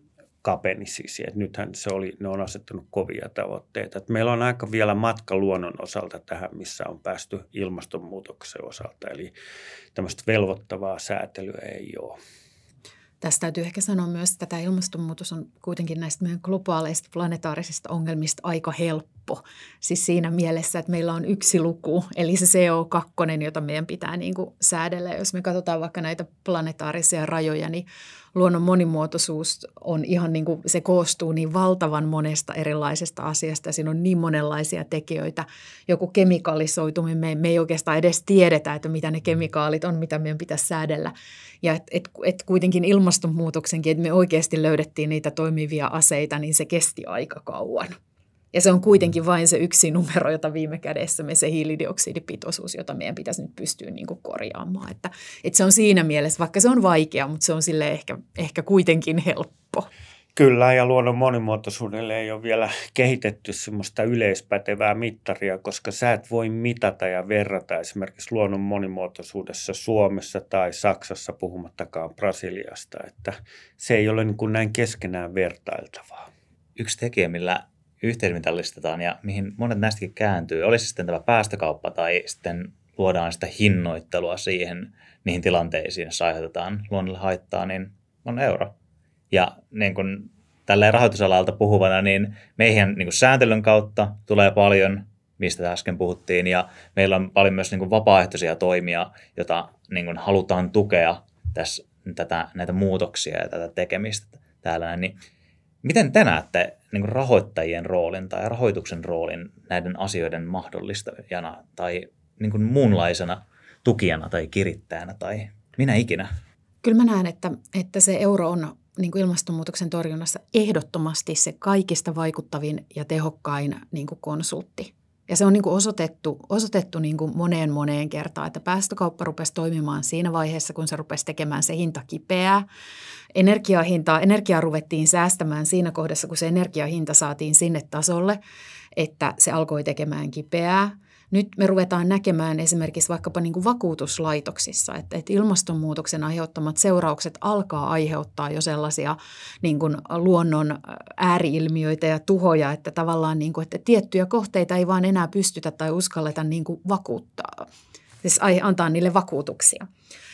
[0.43, 1.23] kapenisi.
[1.27, 3.97] Et nythän se oli, ne on asettanut kovia tavoitteita.
[3.97, 9.07] Et meillä on aika vielä matka luonnon osalta tähän, missä on päästy ilmastonmuutoksen osalta.
[9.07, 9.33] Eli
[9.93, 12.19] tämmöistä velvoittavaa säätelyä ei ole.
[13.19, 18.41] Tästä täytyy ehkä sanoa myös, että tämä ilmastonmuutos on kuitenkin näistä meidän globaaleista planetaarisista ongelmista
[18.43, 19.49] aika helppo helppo.
[19.79, 24.33] Siis siinä mielessä, että meillä on yksi luku, eli se CO2, jota meidän pitää niin
[24.33, 25.13] kuin säädellä.
[25.13, 27.85] Jos me katsotaan vaikka näitä planetaarisia rajoja, niin
[28.35, 34.03] luonnon monimuotoisuus on ihan niin kuin, se koostuu niin valtavan monesta erilaisesta asiasta siinä on
[34.03, 35.45] niin monenlaisia tekijöitä.
[35.87, 40.37] Joku kemikaalisoituminen, me, me ei oikeastaan edes tiedetä, että mitä ne kemikaalit on, mitä meidän
[40.37, 41.13] pitäisi säädellä.
[41.61, 46.65] Ja että et, et kuitenkin ilmastonmuutoksenkin, että me oikeasti löydettiin niitä toimivia aseita, niin se
[46.65, 47.87] kesti aika kauan.
[48.53, 52.93] Ja se on kuitenkin vain se yksi numero, jota viime kädessä me se hiilidioksidipitoisuus, jota
[52.93, 54.91] meidän pitäisi nyt pystyä niin kuin korjaamaan.
[54.91, 55.09] Että,
[55.43, 58.63] että se on siinä mielessä, vaikka se on vaikea, mutta se on sille ehkä, ehkä
[58.63, 59.87] kuitenkin helppo.
[60.35, 66.49] Kyllä, ja luonnon monimuotoisuudelle ei ole vielä kehitetty semmoista yleispätevää mittaria, koska sä et voi
[66.49, 73.33] mitata ja verrata esimerkiksi luonnon monimuotoisuudessa Suomessa tai Saksassa, puhumattakaan Brasiliasta, että
[73.77, 76.29] se ei ole niin kuin näin keskenään vertailtavaa.
[76.79, 77.63] Yksi tekijä, millä
[78.03, 84.37] yhteismitallistetaan ja mihin monet näistäkin kääntyy, olisi sitten tämä päästökauppa tai sitten luodaan sitä hinnoittelua
[84.37, 87.91] siihen, niihin tilanteisiin, joissa aiheutetaan luonnolle haittaa, niin
[88.25, 88.75] on euro.
[89.31, 90.29] Ja niin kuin
[90.65, 95.03] tälleen rahoitusalalta puhuvana, niin meihin niin kuin sääntelyn kautta tulee paljon,
[95.37, 100.17] mistä äsken puhuttiin, ja meillä on paljon myös niin kuin vapaaehtoisia toimia, joita niin kuin
[100.17, 101.21] halutaan tukea
[101.53, 101.83] tässä,
[102.15, 104.97] tätä, näitä muutoksia ja tätä tekemistä täällä.
[104.97, 105.17] Niin
[105.83, 112.07] Miten te näette niin rahoittajien roolin tai rahoituksen roolin näiden asioiden mahdollistajana tai
[112.39, 113.45] niin muunlaisena
[113.83, 116.27] tukijana tai kirittäjänä tai minä ikinä?
[116.81, 122.15] Kyllä mä näen, että, että se euro on niin kuin ilmastonmuutoksen torjunnassa ehdottomasti se kaikista
[122.15, 124.93] vaikuttavin ja tehokkain niin kuin konsultti.
[125.29, 129.53] Ja se on niin kuin osoitettu, osoitettu niin kuin moneen moneen kertaan, että päästökauppa rupesi
[129.53, 132.67] toimimaan siinä vaiheessa, kun se rupesi tekemään se hinta kipeää.
[133.35, 138.39] Energiahintaa, energiaa ruvettiin säästämään siinä kohdassa, kun se energiahinta saatiin sinne tasolle,
[138.95, 141.02] että se alkoi tekemään kipeää.
[141.33, 147.89] Nyt me ruvetaan näkemään esimerkiksi vaikkapa niin kuin vakuutuslaitoksissa, että, että ilmastonmuutoksen aiheuttamat seuraukset alkaa
[147.89, 149.15] aiheuttaa jo sellaisia
[149.61, 150.79] niin kuin luonnon
[151.17, 155.91] ääriilmiöitä ja tuhoja, että tavallaan niin kuin, että tiettyjä kohteita ei vaan enää pystytä tai
[155.91, 157.65] uskalleta niin kuin vakuuttaa,
[158.23, 159.87] siis antaa niille vakuutuksia.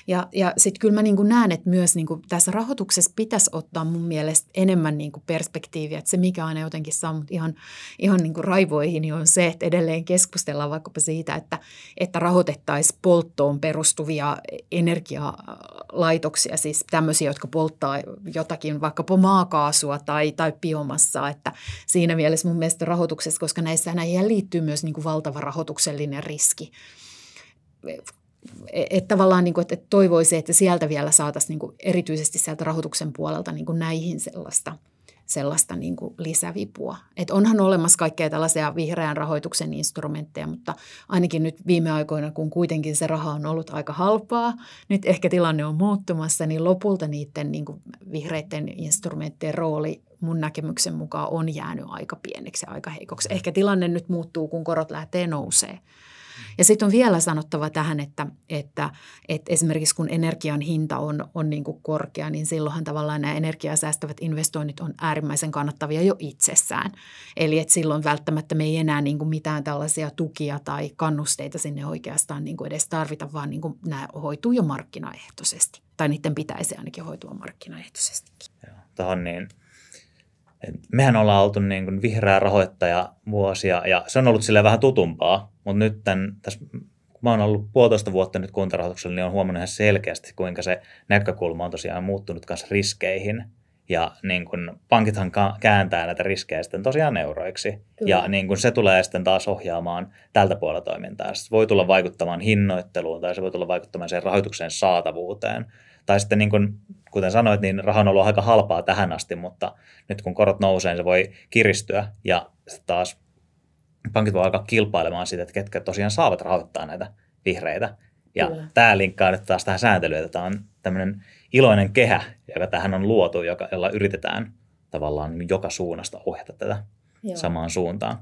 [0.10, 4.02] Ja, ja sitten kyllä mä niin näen, että myös niin tässä rahoituksessa pitäisi ottaa mun
[4.02, 6.00] mielestä enemmän niin perspektiiviä.
[6.00, 7.56] Että se, mikä aina jotenkin saa mut ihan,
[8.00, 11.60] ihan niin raivoihin, niin on se, että edelleen keskustellaan vaikkapa siitä, että,
[11.98, 14.38] että rahoitettaisiin polttoon perustuvia
[14.72, 18.02] energialaitoksia, siis tämmöisiä, jotka polttaa
[18.34, 21.30] jotakin vaikkapa maakaasua tai, tai biomassaa.
[21.30, 21.52] Että
[21.88, 26.72] siinä mielessä mun mielestä rahoituksessa, koska näissä näihin liittyy myös niin valtava rahoituksellinen riski
[28.74, 33.14] että tavallaan niin kuin, että toivoisi, että sieltä vielä saataisiin niin kuin erityisesti sieltä rahoituksen
[33.14, 34.76] puolelta niin kuin näihin sellaista,
[35.26, 36.98] sellaista niin kuin lisävipua.
[37.18, 40.76] Et onhan olemassa kaikkea tällaisia vihreän rahoituksen instrumentteja, mutta
[41.10, 44.54] ainakin nyt viime aikoina, kun kuitenkin se raha on ollut aika halpaa,
[44.90, 50.94] nyt ehkä tilanne on muuttumassa, niin lopulta niiden niin kuin vihreiden instrumenttien rooli mun näkemyksen
[50.94, 53.30] mukaan on jäänyt aika pieneksi ja aika heikoksi.
[53.32, 55.80] Ehkä tilanne nyt muuttuu, kun korot lähtee nousee.
[56.58, 58.90] Ja sitten on vielä sanottava tähän, että, että,
[59.28, 63.76] että esimerkiksi kun energian hinta on, on niin kuin korkea, niin silloinhan tavallaan nämä energiaa
[63.76, 66.92] säästävät investoinnit on äärimmäisen kannattavia jo itsessään.
[67.38, 71.86] Eli että silloin välttämättä me ei enää niin kuin mitään tällaisia tukia tai kannusteita sinne
[71.86, 75.82] oikeastaan niin kuin edes tarvita, vaan niin kuin nämä hoituu jo markkinaehtoisesti.
[75.98, 78.32] Tai niiden pitäisi ainakin hoitua markkinaehtoisesti.
[78.68, 79.48] Joo, tuohon niin
[80.92, 85.52] mehän ollaan oltu niin kuin vihreä rahoittaja vuosia ja se on ollut sille vähän tutumpaa,
[85.66, 86.60] mutta nyt tämän, tässä,
[87.10, 90.82] kun mä oon ollut puolitoista vuotta nyt kuntarahoituksella, niin on huomannut ihan selkeästi, kuinka se
[91.10, 93.46] näkökulma on tosiaan muuttunut kanssa riskeihin.
[93.90, 97.72] Ja niin kun pankithan kääntää näitä riskejä sitten tosiaan euroiksi.
[97.72, 98.10] Kyllä.
[98.10, 101.34] Ja niin kun se tulee sitten taas ohjaamaan tältä puolella toimintaa.
[101.34, 105.66] Se voi tulla vaikuttamaan hinnoitteluun tai se voi tulla vaikuttamaan sen rahoituksen saatavuuteen.
[106.10, 106.80] Tai sitten niin kun
[107.12, 109.76] kuten sanoit, niin raha on ollut aika halpaa tähän asti, mutta
[110.08, 113.20] nyt kun korot nousee, niin se voi kiristyä ja sitten taas
[114.14, 117.14] pankit voi alkaa kilpailemaan siitä, että ketkä tosiaan saavat rahoittaa näitä
[117.46, 117.96] vihreitä.
[118.36, 118.68] Ja Kyllä.
[118.74, 122.22] tämä linkkaa nyt taas tähän sääntelyyn, että tämä on tämmöinen iloinen kehä,
[122.56, 124.54] joka tähän on luotu, joka, jolla yritetään
[124.92, 126.84] tavallaan joka suunnasta ohjata tätä
[127.24, 127.38] Joo.
[127.38, 128.18] samaan suuntaan.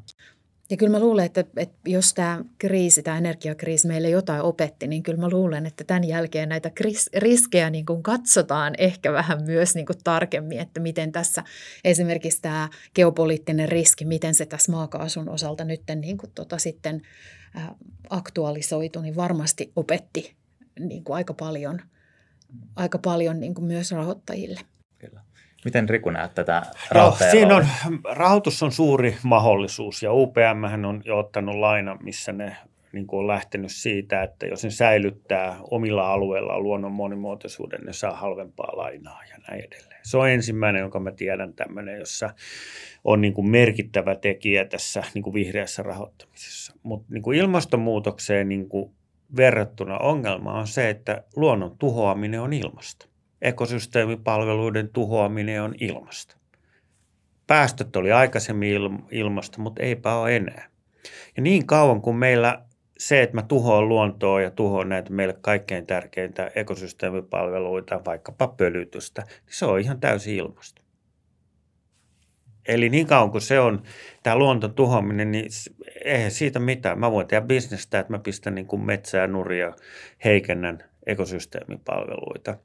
[0.69, 5.03] Ja kyllä mä luulen, että, että jos tämä kriisi, tämä energiakriisi meille jotain opetti, niin
[5.03, 6.71] kyllä mä luulen, että tämän jälkeen näitä
[7.15, 11.43] riskejä niin kuin katsotaan ehkä vähän myös niin kuin tarkemmin, että miten tässä
[11.83, 17.01] esimerkiksi tämä geopoliittinen riski, miten se tässä maakaasun osalta nyt niin kuin tota sitten
[18.09, 20.35] aktualisoitu, niin varmasti opetti
[20.79, 21.81] niin kuin aika paljon,
[22.75, 24.59] aika paljon niin kuin myös rahoittajille.
[25.67, 26.61] Miten Riku näet tätä
[26.93, 27.67] no, siinä on,
[28.03, 32.57] rahoitus on suuri mahdollisuus ja UPM on jo ottanut laina, missä ne
[32.91, 38.15] niin kuin on lähtenyt siitä, että jos ne säilyttää omilla alueilla luonnon monimuotoisuuden, ne saa
[38.15, 40.01] halvempaa lainaa ja näin edelleen.
[40.03, 42.29] Se on ensimmäinen, jonka mä tiedän tämmöinen, jossa
[43.03, 46.73] on niin kuin merkittävä tekijä tässä niin kuin vihreässä rahoittamisessa.
[46.83, 48.91] Mutta niin kuin ilmastonmuutokseen niin kuin
[49.35, 53.16] verrattuna ongelma on se, että luonnon tuhoaminen on ilmasta.
[53.41, 56.37] Ekosysteemipalveluiden tuhoaminen on ilmasta.
[57.47, 60.69] Päästöt oli aikaisemmin ilmasta, mutta eipä ole enää.
[61.37, 62.61] Ja niin kauan kuin meillä
[62.97, 69.55] se, että mä tuhoan luontoa ja tuhoan näitä meille kaikkein tärkeintä ekosysteemipalveluita, vaikkapa pölytystä, niin
[69.55, 70.81] se on ihan täysin ilmasta.
[72.67, 73.83] Eli niin kauan kuin se on
[74.23, 75.45] tämä luonton tuhoaminen, niin
[76.05, 76.99] eihän siitä mitään.
[76.99, 79.73] Mä voin tehdä bisnestä, että mä pistän niin kuin metsää nuria,
[80.23, 82.57] heikennän ekosysteemipalveluita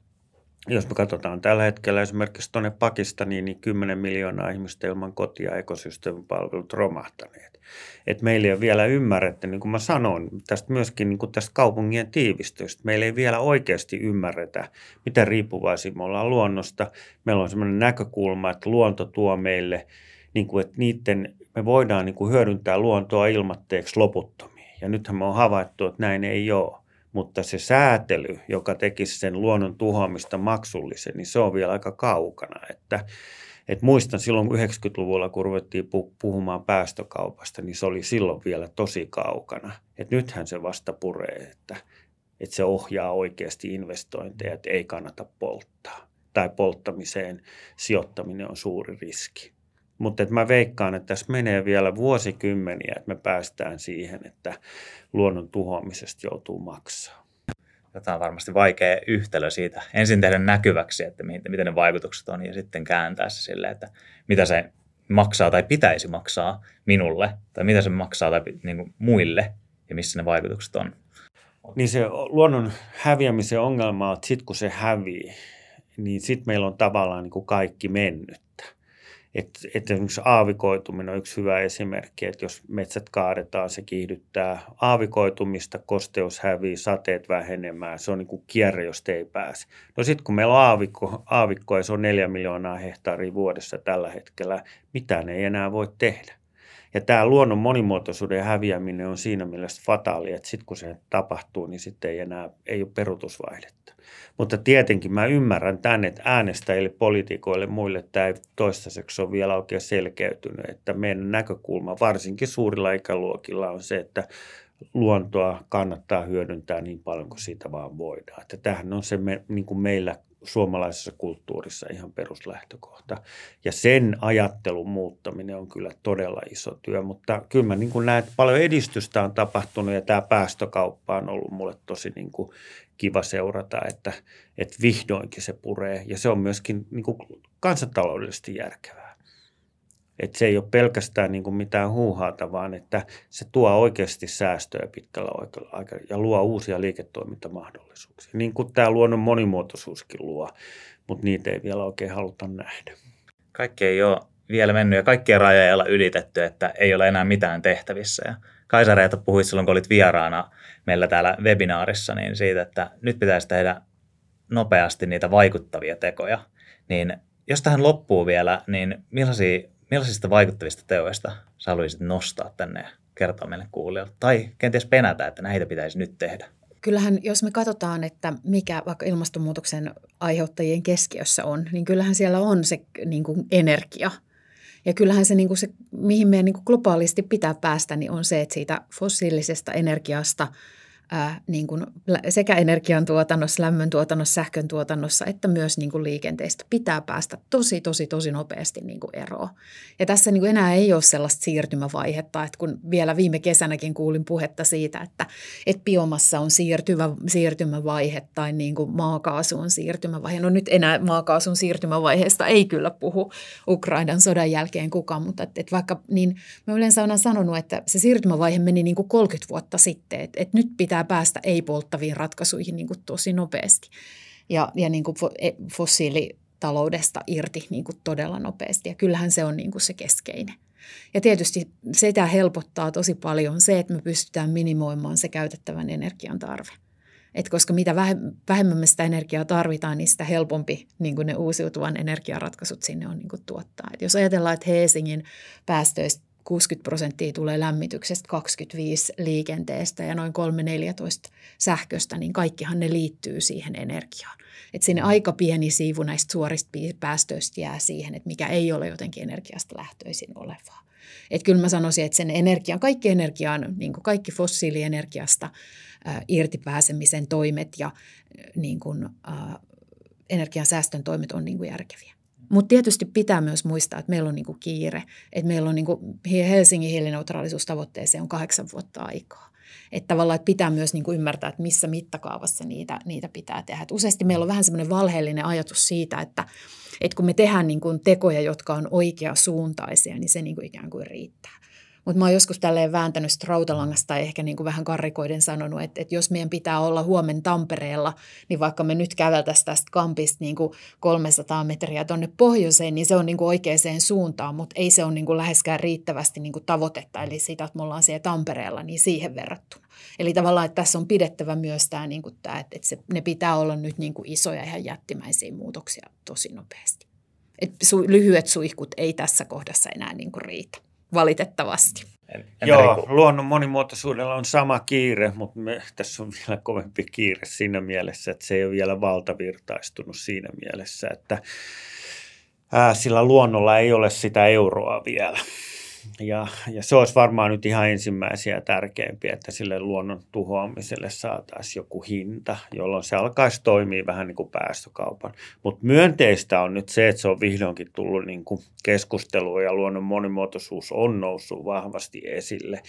[0.67, 6.73] jos me katsotaan tällä hetkellä esimerkiksi tuonne Pakistaniin, niin 10 miljoonaa ihmistä ilman kotia ekosysteemipalvelut
[6.73, 7.59] romahtaneet.
[8.07, 11.51] Et meillä ei ole vielä ymmärretty, niin kuin mä sanoin, tästä myöskin niin kuin tästä
[11.53, 12.81] kaupungien tiivistystä.
[12.85, 14.69] Meillä ei vielä oikeasti ymmärretä,
[15.05, 16.91] mitä riippuvaisia me ollaan luonnosta.
[17.25, 19.87] Meillä on sellainen näkökulma, että luonto tuo meille,
[20.33, 24.53] niin kuin, että niiden, me voidaan niin kuin hyödyntää luontoa ilmatteeksi loputtomiin.
[24.81, 26.82] Ja nythän me on havaittu, että näin ei ole
[27.13, 32.59] mutta se säätely, joka tekisi sen luonnon tuhoamista maksullisen, niin se on vielä aika kaukana.
[32.69, 33.05] Että,
[33.67, 35.89] et muistan silloin 90-luvulla, kun ruvettiin
[36.21, 39.71] puhumaan päästökaupasta, niin se oli silloin vielä tosi kaukana.
[39.97, 41.75] Et nythän se vasta puree, että,
[42.39, 46.07] että se ohjaa oikeasti investointeja, että ei kannata polttaa.
[46.33, 47.41] Tai polttamiseen
[47.77, 49.52] sijoittaminen on suuri riski.
[50.03, 54.53] Mutta mä veikkaan, että tässä menee vielä vuosikymmeniä, että me päästään siihen, että
[55.13, 57.25] luonnon tuhoamisesta joutuu maksaa.
[58.03, 59.81] Tämä on varmasti vaikea yhtälö siitä.
[59.93, 63.89] Ensin tehdä näkyväksi, että miten ne vaikutukset on, ja sitten kääntää se sille, että
[64.27, 64.69] mitä se
[65.09, 69.53] maksaa tai pitäisi maksaa minulle, tai mitä se maksaa tai niin kuin muille,
[69.89, 70.95] ja missä ne vaikutukset on.
[71.75, 75.33] Niin se luonnon häviämisen ongelma on, että sitten kun se hävii,
[75.97, 78.42] niin sitten meillä on tavallaan niin kuin kaikki mennyt.
[79.35, 85.79] Että et esimerkiksi aavikoituminen on yksi hyvä esimerkki, että jos metsät kaadetaan, se kiihdyttää aavikoitumista,
[85.79, 89.67] kosteus hävii, sateet vähenemään, se on niin kuin kierre, jos ei pääse.
[89.97, 94.11] No sitten kun meillä on aavikko, aavikko ja se on neljä miljoonaa hehtaaria vuodessa tällä
[94.11, 96.33] hetkellä, mitään ei enää voi tehdä.
[96.93, 101.79] Ja tämä luonnon monimuotoisuuden häviäminen on siinä mielessä fataali, että sitten kun se tapahtuu, niin
[101.79, 103.92] sitten ei enää ei ole perutusvaihdetta.
[104.37, 109.81] Mutta tietenkin mä ymmärrän tänne, että äänestäjille, poliitikoille, muille tämä ei toistaiseksi ole vielä oikein
[109.81, 114.27] selkeytynyt, että meidän näkökulma varsinkin suurilla ikäluokilla on se, että
[114.93, 118.41] luontoa kannattaa hyödyntää niin paljon kuin siitä vaan voidaan.
[118.41, 123.17] Että tämähän on se me, niin kuin meillä suomalaisessa kulttuurissa ihan peruslähtökohta.
[123.65, 128.19] Ja sen ajattelun muuttaminen on kyllä todella iso työ, mutta kyllä mä niin kuin näen,
[128.19, 132.49] että paljon edistystä on tapahtunut ja tämä päästökauppa on ollut mulle tosi niin kuin
[132.97, 134.13] kiva seurata, että,
[134.57, 137.17] että vihdoinkin se puree ja se on myöskin niin kuin
[137.59, 139.13] kansantaloudellisesti järkevää.
[140.19, 144.87] Että se ei ole pelkästään niin kuin mitään huuhaata, vaan että se tuo oikeasti säästöjä
[144.87, 145.31] pitkällä
[145.71, 148.31] aikavälillä ja luo uusia liiketoimintamahdollisuuksia.
[148.33, 150.49] Niin kuin tämä luonnon monimuotoisuuskin luo,
[151.07, 152.93] mutta niitä ei vielä oikein haluta nähdä.
[153.51, 154.17] Kaikki ei ole
[154.49, 158.23] vielä mennyt ja kaikkia rajoja ei ole ylitetty, että ei ole enää mitään tehtävissä.
[158.27, 158.35] Ja
[158.67, 160.51] Kaisa Reeta puhuit silloin, kun olit vieraana
[160.85, 163.81] meillä täällä webinaarissa, niin siitä, että nyt pitäisi tehdä
[164.49, 166.39] nopeasti niitä vaikuttavia tekoja.
[166.89, 169.59] Niin jos tähän loppuu vielä, niin millaisia
[169.91, 174.13] millaisista vaikuttavista teoista sä haluaisit nostaa tänne ja kertoa meille kuulijoille?
[174.19, 176.45] Tai kenties penätä, että näitä pitäisi nyt tehdä?
[176.81, 182.63] Kyllähän, jos me katsotaan, että mikä vaikka ilmastonmuutoksen aiheuttajien keskiössä on, niin kyllähän siellä on
[182.63, 184.11] se niin kuin energia.
[184.85, 188.25] Ja kyllähän se, niin kuin se mihin meidän niin kuin globaalisti pitää päästä, niin on
[188.25, 190.47] se, että siitä fossiilisesta energiasta–
[191.13, 191.85] ää, niin kuin
[192.29, 198.81] sekä energiantuotannossa, lämmöntuotannossa, sähköntuotannossa että myös niin kuin liikenteestä pitää päästä tosi, tosi, tosi nopeasti
[198.81, 199.49] niin kuin eroon.
[199.99, 204.25] Ja tässä niin kuin enää ei ole sellaista siirtymävaihetta, että kun vielä viime kesänäkin kuulin
[204.25, 205.25] puhetta siitä, että,
[205.65, 210.39] että biomassa on siirtyvä, siirtymävaihe tai niin kuin maakaasu on siirtymävaihe.
[210.39, 213.31] No nyt enää maakaasun siirtymävaiheesta ei kyllä puhu
[213.67, 216.35] Ukrainan sodan jälkeen kukaan, mutta että, että vaikka niin
[216.67, 220.57] mä yleensä olen sanonut, että se siirtymävaihe meni niin kuin 30 vuotta sitten, että, että
[220.57, 223.89] nyt pitää pitää päästä ei-polttaviin ratkaisuihin niin kuin tosi nopeasti
[224.49, 228.89] ja, ja niin kuin e, fossiilitaloudesta irti niin kuin todella nopeasti.
[228.89, 230.55] Ja kyllähän se on niin kuin se keskeinen.
[231.13, 236.71] Ja tietysti sitä helpottaa tosi paljon se, että me pystytään minimoimaan se käytettävän energian tarve.
[237.35, 237.95] Et koska mitä
[238.49, 243.43] vähemmän me sitä energiaa tarvitaan, niin sitä helpompi niin ne uusiutuvan energiaratkaisut sinne on niin
[243.45, 243.89] tuottaa.
[243.93, 245.23] Et jos ajatellaan, että Helsingin
[245.65, 250.33] päästöistä 60 prosenttia tulee lämmityksestä, 25 liikenteestä ja noin
[251.27, 254.37] 3-14 sähköstä, niin kaikkihan ne liittyy siihen energiaan.
[254.73, 256.69] Et sinne aika pieni siivu näistä suorista
[256.99, 260.83] päästöistä jää siihen, että mikä ei ole jotenkin energiasta lähtöisin olevaa.
[261.31, 265.49] Et kyllä mä sanoisin, että sen energian, kaikki energiaan, niin kuin kaikki fossiilienergiasta
[266.07, 267.93] äh, irti pääsemisen toimet ja äh,
[268.55, 269.55] niin kuin, äh,
[270.29, 272.12] energian säästön toimet on niin kuin järkeviä.
[272.53, 275.99] Mutta tietysti pitää myös muistaa, että meillä on niinku kiire, että meillä on niinku
[276.31, 279.49] Helsingin hiilineutraalisuustavoitteeseen on kahdeksan vuotta aikaa.
[279.91, 283.83] Että tavallaan että pitää myös niinku ymmärtää, että missä mittakaavassa niitä, niitä pitää tehdä.
[283.83, 286.47] Et useasti meillä on vähän semmoinen valheellinen ajatus siitä, että,
[287.01, 291.62] että kun me tehdään niinku tekoja, jotka on oikeasuuntaisia, niin se niinku ikään kuin riittää.
[292.05, 296.01] Mutta mä oon joskus tälleen vääntänyt rautalangasta tai ehkä niin kuin vähän karrikoiden sanonut, että,
[296.01, 298.13] että jos meidän pitää olla huomen Tampereella,
[298.49, 303.15] niin vaikka me nyt käveltäisiin tästä kampista niin kuin 300 metriä tuonne pohjoiseen, niin se
[303.15, 306.65] on niin kuin oikeaan suuntaan, mutta ei se ole niin kuin läheskään riittävästi niin kuin
[306.65, 309.87] tavoitetta, eli sitä, että me ollaan siellä Tampereella, niin siihen verrattuna.
[310.19, 313.21] Eli tavallaan, että tässä on pidettävä myös tämä, niin kuin tämä että, että se, ne
[313.21, 317.07] pitää olla nyt niin kuin isoja ihan jättimäisiä muutoksia tosi nopeasti.
[317.59, 320.77] Et su, lyhyet suihkut ei tässä kohdassa enää niin kuin riitä
[321.13, 322.05] valitettavasti.
[322.35, 327.81] En, Joo, luonnon monimuotoisuudella on sama kiire, mutta me, tässä on vielä kovempi kiire siinä
[327.81, 331.41] mielessä, että se ei ole vielä valtavirtaistunut siinä mielessä, että
[332.71, 335.39] ää, sillä luonnolla ei ole sitä euroa vielä.
[336.19, 342.01] Ja, ja se olisi varmaan nyt ihan ensimmäisiä tärkeimpiä, että sille luonnon tuhoamiselle saataisiin joku
[342.01, 345.33] hinta, jolloin se alkaisi toimia vähän niin kuin päästökaupan.
[345.63, 350.03] Mutta myönteistä on nyt se, että se on vihdoinkin tullut niin kuin keskusteluun ja luonnon
[350.03, 352.81] monimuotoisuus on noussut vahvasti esille.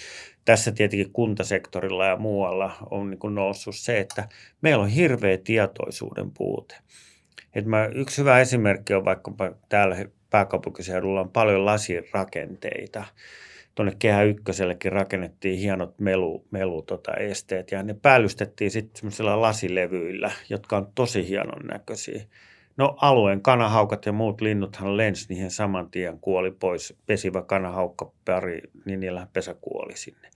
[0.44, 4.28] Tässä tietenkin kuntasektorilla ja muualla on niin kuin noussut se, että
[4.60, 6.76] meillä on hirveä tietoisuuden puute.
[7.54, 9.96] Et mä, yksi hyvä esimerkki on vaikkapa täällä
[10.34, 13.04] pääkaupunkiseudulla on paljon lasirakenteita.
[13.74, 20.30] Tuonne Kehä Ykkösellekin rakennettiin hienot melu, melu tota, esteet ja ne päällystettiin sitten semmoisilla lasilevyillä,
[20.48, 22.22] jotka on tosi hienon näköisiä.
[22.76, 26.96] No alueen kanahaukat ja muut linnuthan lens niihin saman tien kuoli pois.
[27.06, 30.28] Pesivä kanahaukka pari, niin niillä pesä kuoli sinne.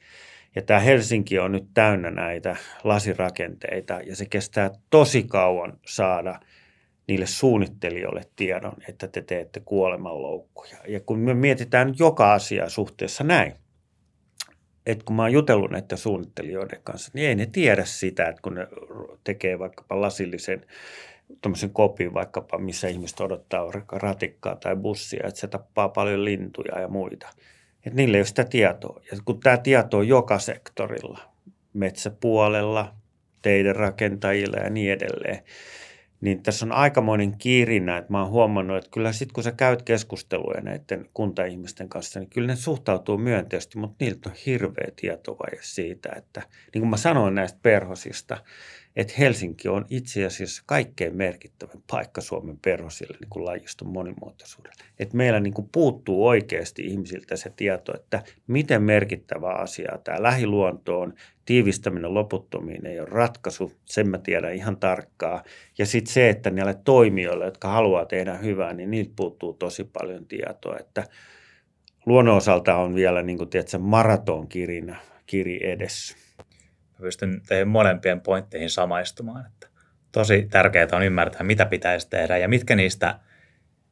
[0.57, 6.40] Ja tämä Helsinki on nyt täynnä näitä lasirakenteita ja se kestää tosi kauan saada–
[7.09, 10.77] niille suunnittelijoille tiedon, että te teette kuolemanloukkuja.
[10.89, 13.53] Ja kun me mietitään joka asia suhteessa näin,
[14.87, 18.55] että kun mä oon jutellut näiden suunnittelijoiden kanssa, niin ei ne tiedä sitä, että kun
[18.55, 18.67] ne
[19.25, 20.67] tekee vaikkapa lasillisen
[21.43, 26.89] tuommoisen kopin vaikkapa, missä ihmiset odottaa ratikkaa tai bussia, että se tappaa paljon lintuja ja
[26.89, 27.29] muita.
[27.87, 29.01] Että niillä ei ole sitä tietoa.
[29.11, 31.21] Ja kun tämä tieto on joka sektorilla,
[31.73, 32.95] metsäpuolella,
[33.43, 35.45] teidän rakentajilla ja niin edelleen,
[36.21, 39.83] niin tässä on aikamoinen kiirinä, että mä oon huomannut, että kyllä sitten kun sä käyt
[39.83, 46.09] keskusteluja näiden kuntaihmisten kanssa, niin kyllä ne suhtautuu myönteisesti, mutta niiltä on hirveä tietovaje siitä,
[46.16, 46.43] että
[46.75, 48.39] niin kuin mä sanoin näistä perhosista,
[48.97, 54.84] että Helsinki on itse asiassa kaikkein merkittävin paikka Suomen perhosille niin kuin lajiston monimuotoisuudelle.
[54.99, 61.01] Että meillä niin kuin puuttuu oikeasti ihmisiltä se tieto, että miten merkittävä asia tämä lähiluonto
[61.01, 61.14] on,
[61.45, 65.43] tiivistäminen loputtomiin ei ole ratkaisu, sen mä tiedän ihan tarkkaa.
[65.78, 70.26] Ja sitten se, että näille toimijoille, jotka haluaa tehdä hyvää, niin niiltä puuttuu tosi paljon
[70.26, 71.05] tietoa, että
[72.07, 76.28] luonnon osalta on vielä niin kuin, tiedätkö, maratonkirinä kiri edessä
[77.01, 79.46] pystyn teihin molempien pointteihin samaistumaan.
[79.46, 79.66] Että
[80.12, 83.18] tosi tärkeää on ymmärtää, mitä pitäisi tehdä ja mitkä niistä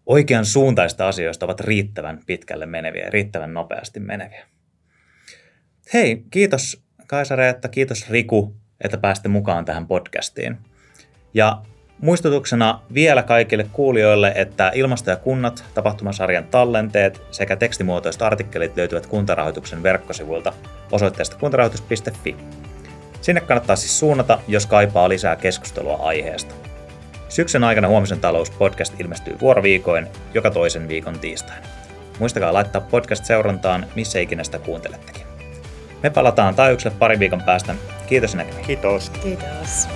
[0.06, 4.46] oikean suuntaista asioista ovat riittävän pitkälle meneviä riittävän nopeasti meneviä.
[5.92, 10.58] Hei, kiitos Kaisa Reetta, kiitos Riku, että pääsitte mukaan tähän podcastiin.
[11.34, 11.62] Ja
[11.98, 19.82] muistutuksena vielä kaikille kuulijoille, että Ilmasto ja kunnat tapahtumasarjan tallenteet sekä tekstimuotoiset artikkelit löytyvät kuntarahoituksen
[19.82, 20.52] verkkosivuilta
[20.92, 22.36] osoitteesta kuntarahoitus.fi.
[23.20, 26.54] Sinne kannattaa siis suunnata, jos kaipaa lisää keskustelua aiheesta.
[27.28, 31.66] Syksyn aikana Huomisen talous podcast ilmestyy vuoroviikoin joka toisen viikon tiistaina.
[32.18, 35.26] Muistakaa laittaa podcast seurantaan, missä ikinä sitä kuuntelettekin.
[36.02, 37.74] Me palataan taajuukselle pari viikon päästä.
[38.06, 38.66] Kiitos näkemiin.
[38.66, 39.10] Kiitos.
[39.10, 39.88] Kiitos.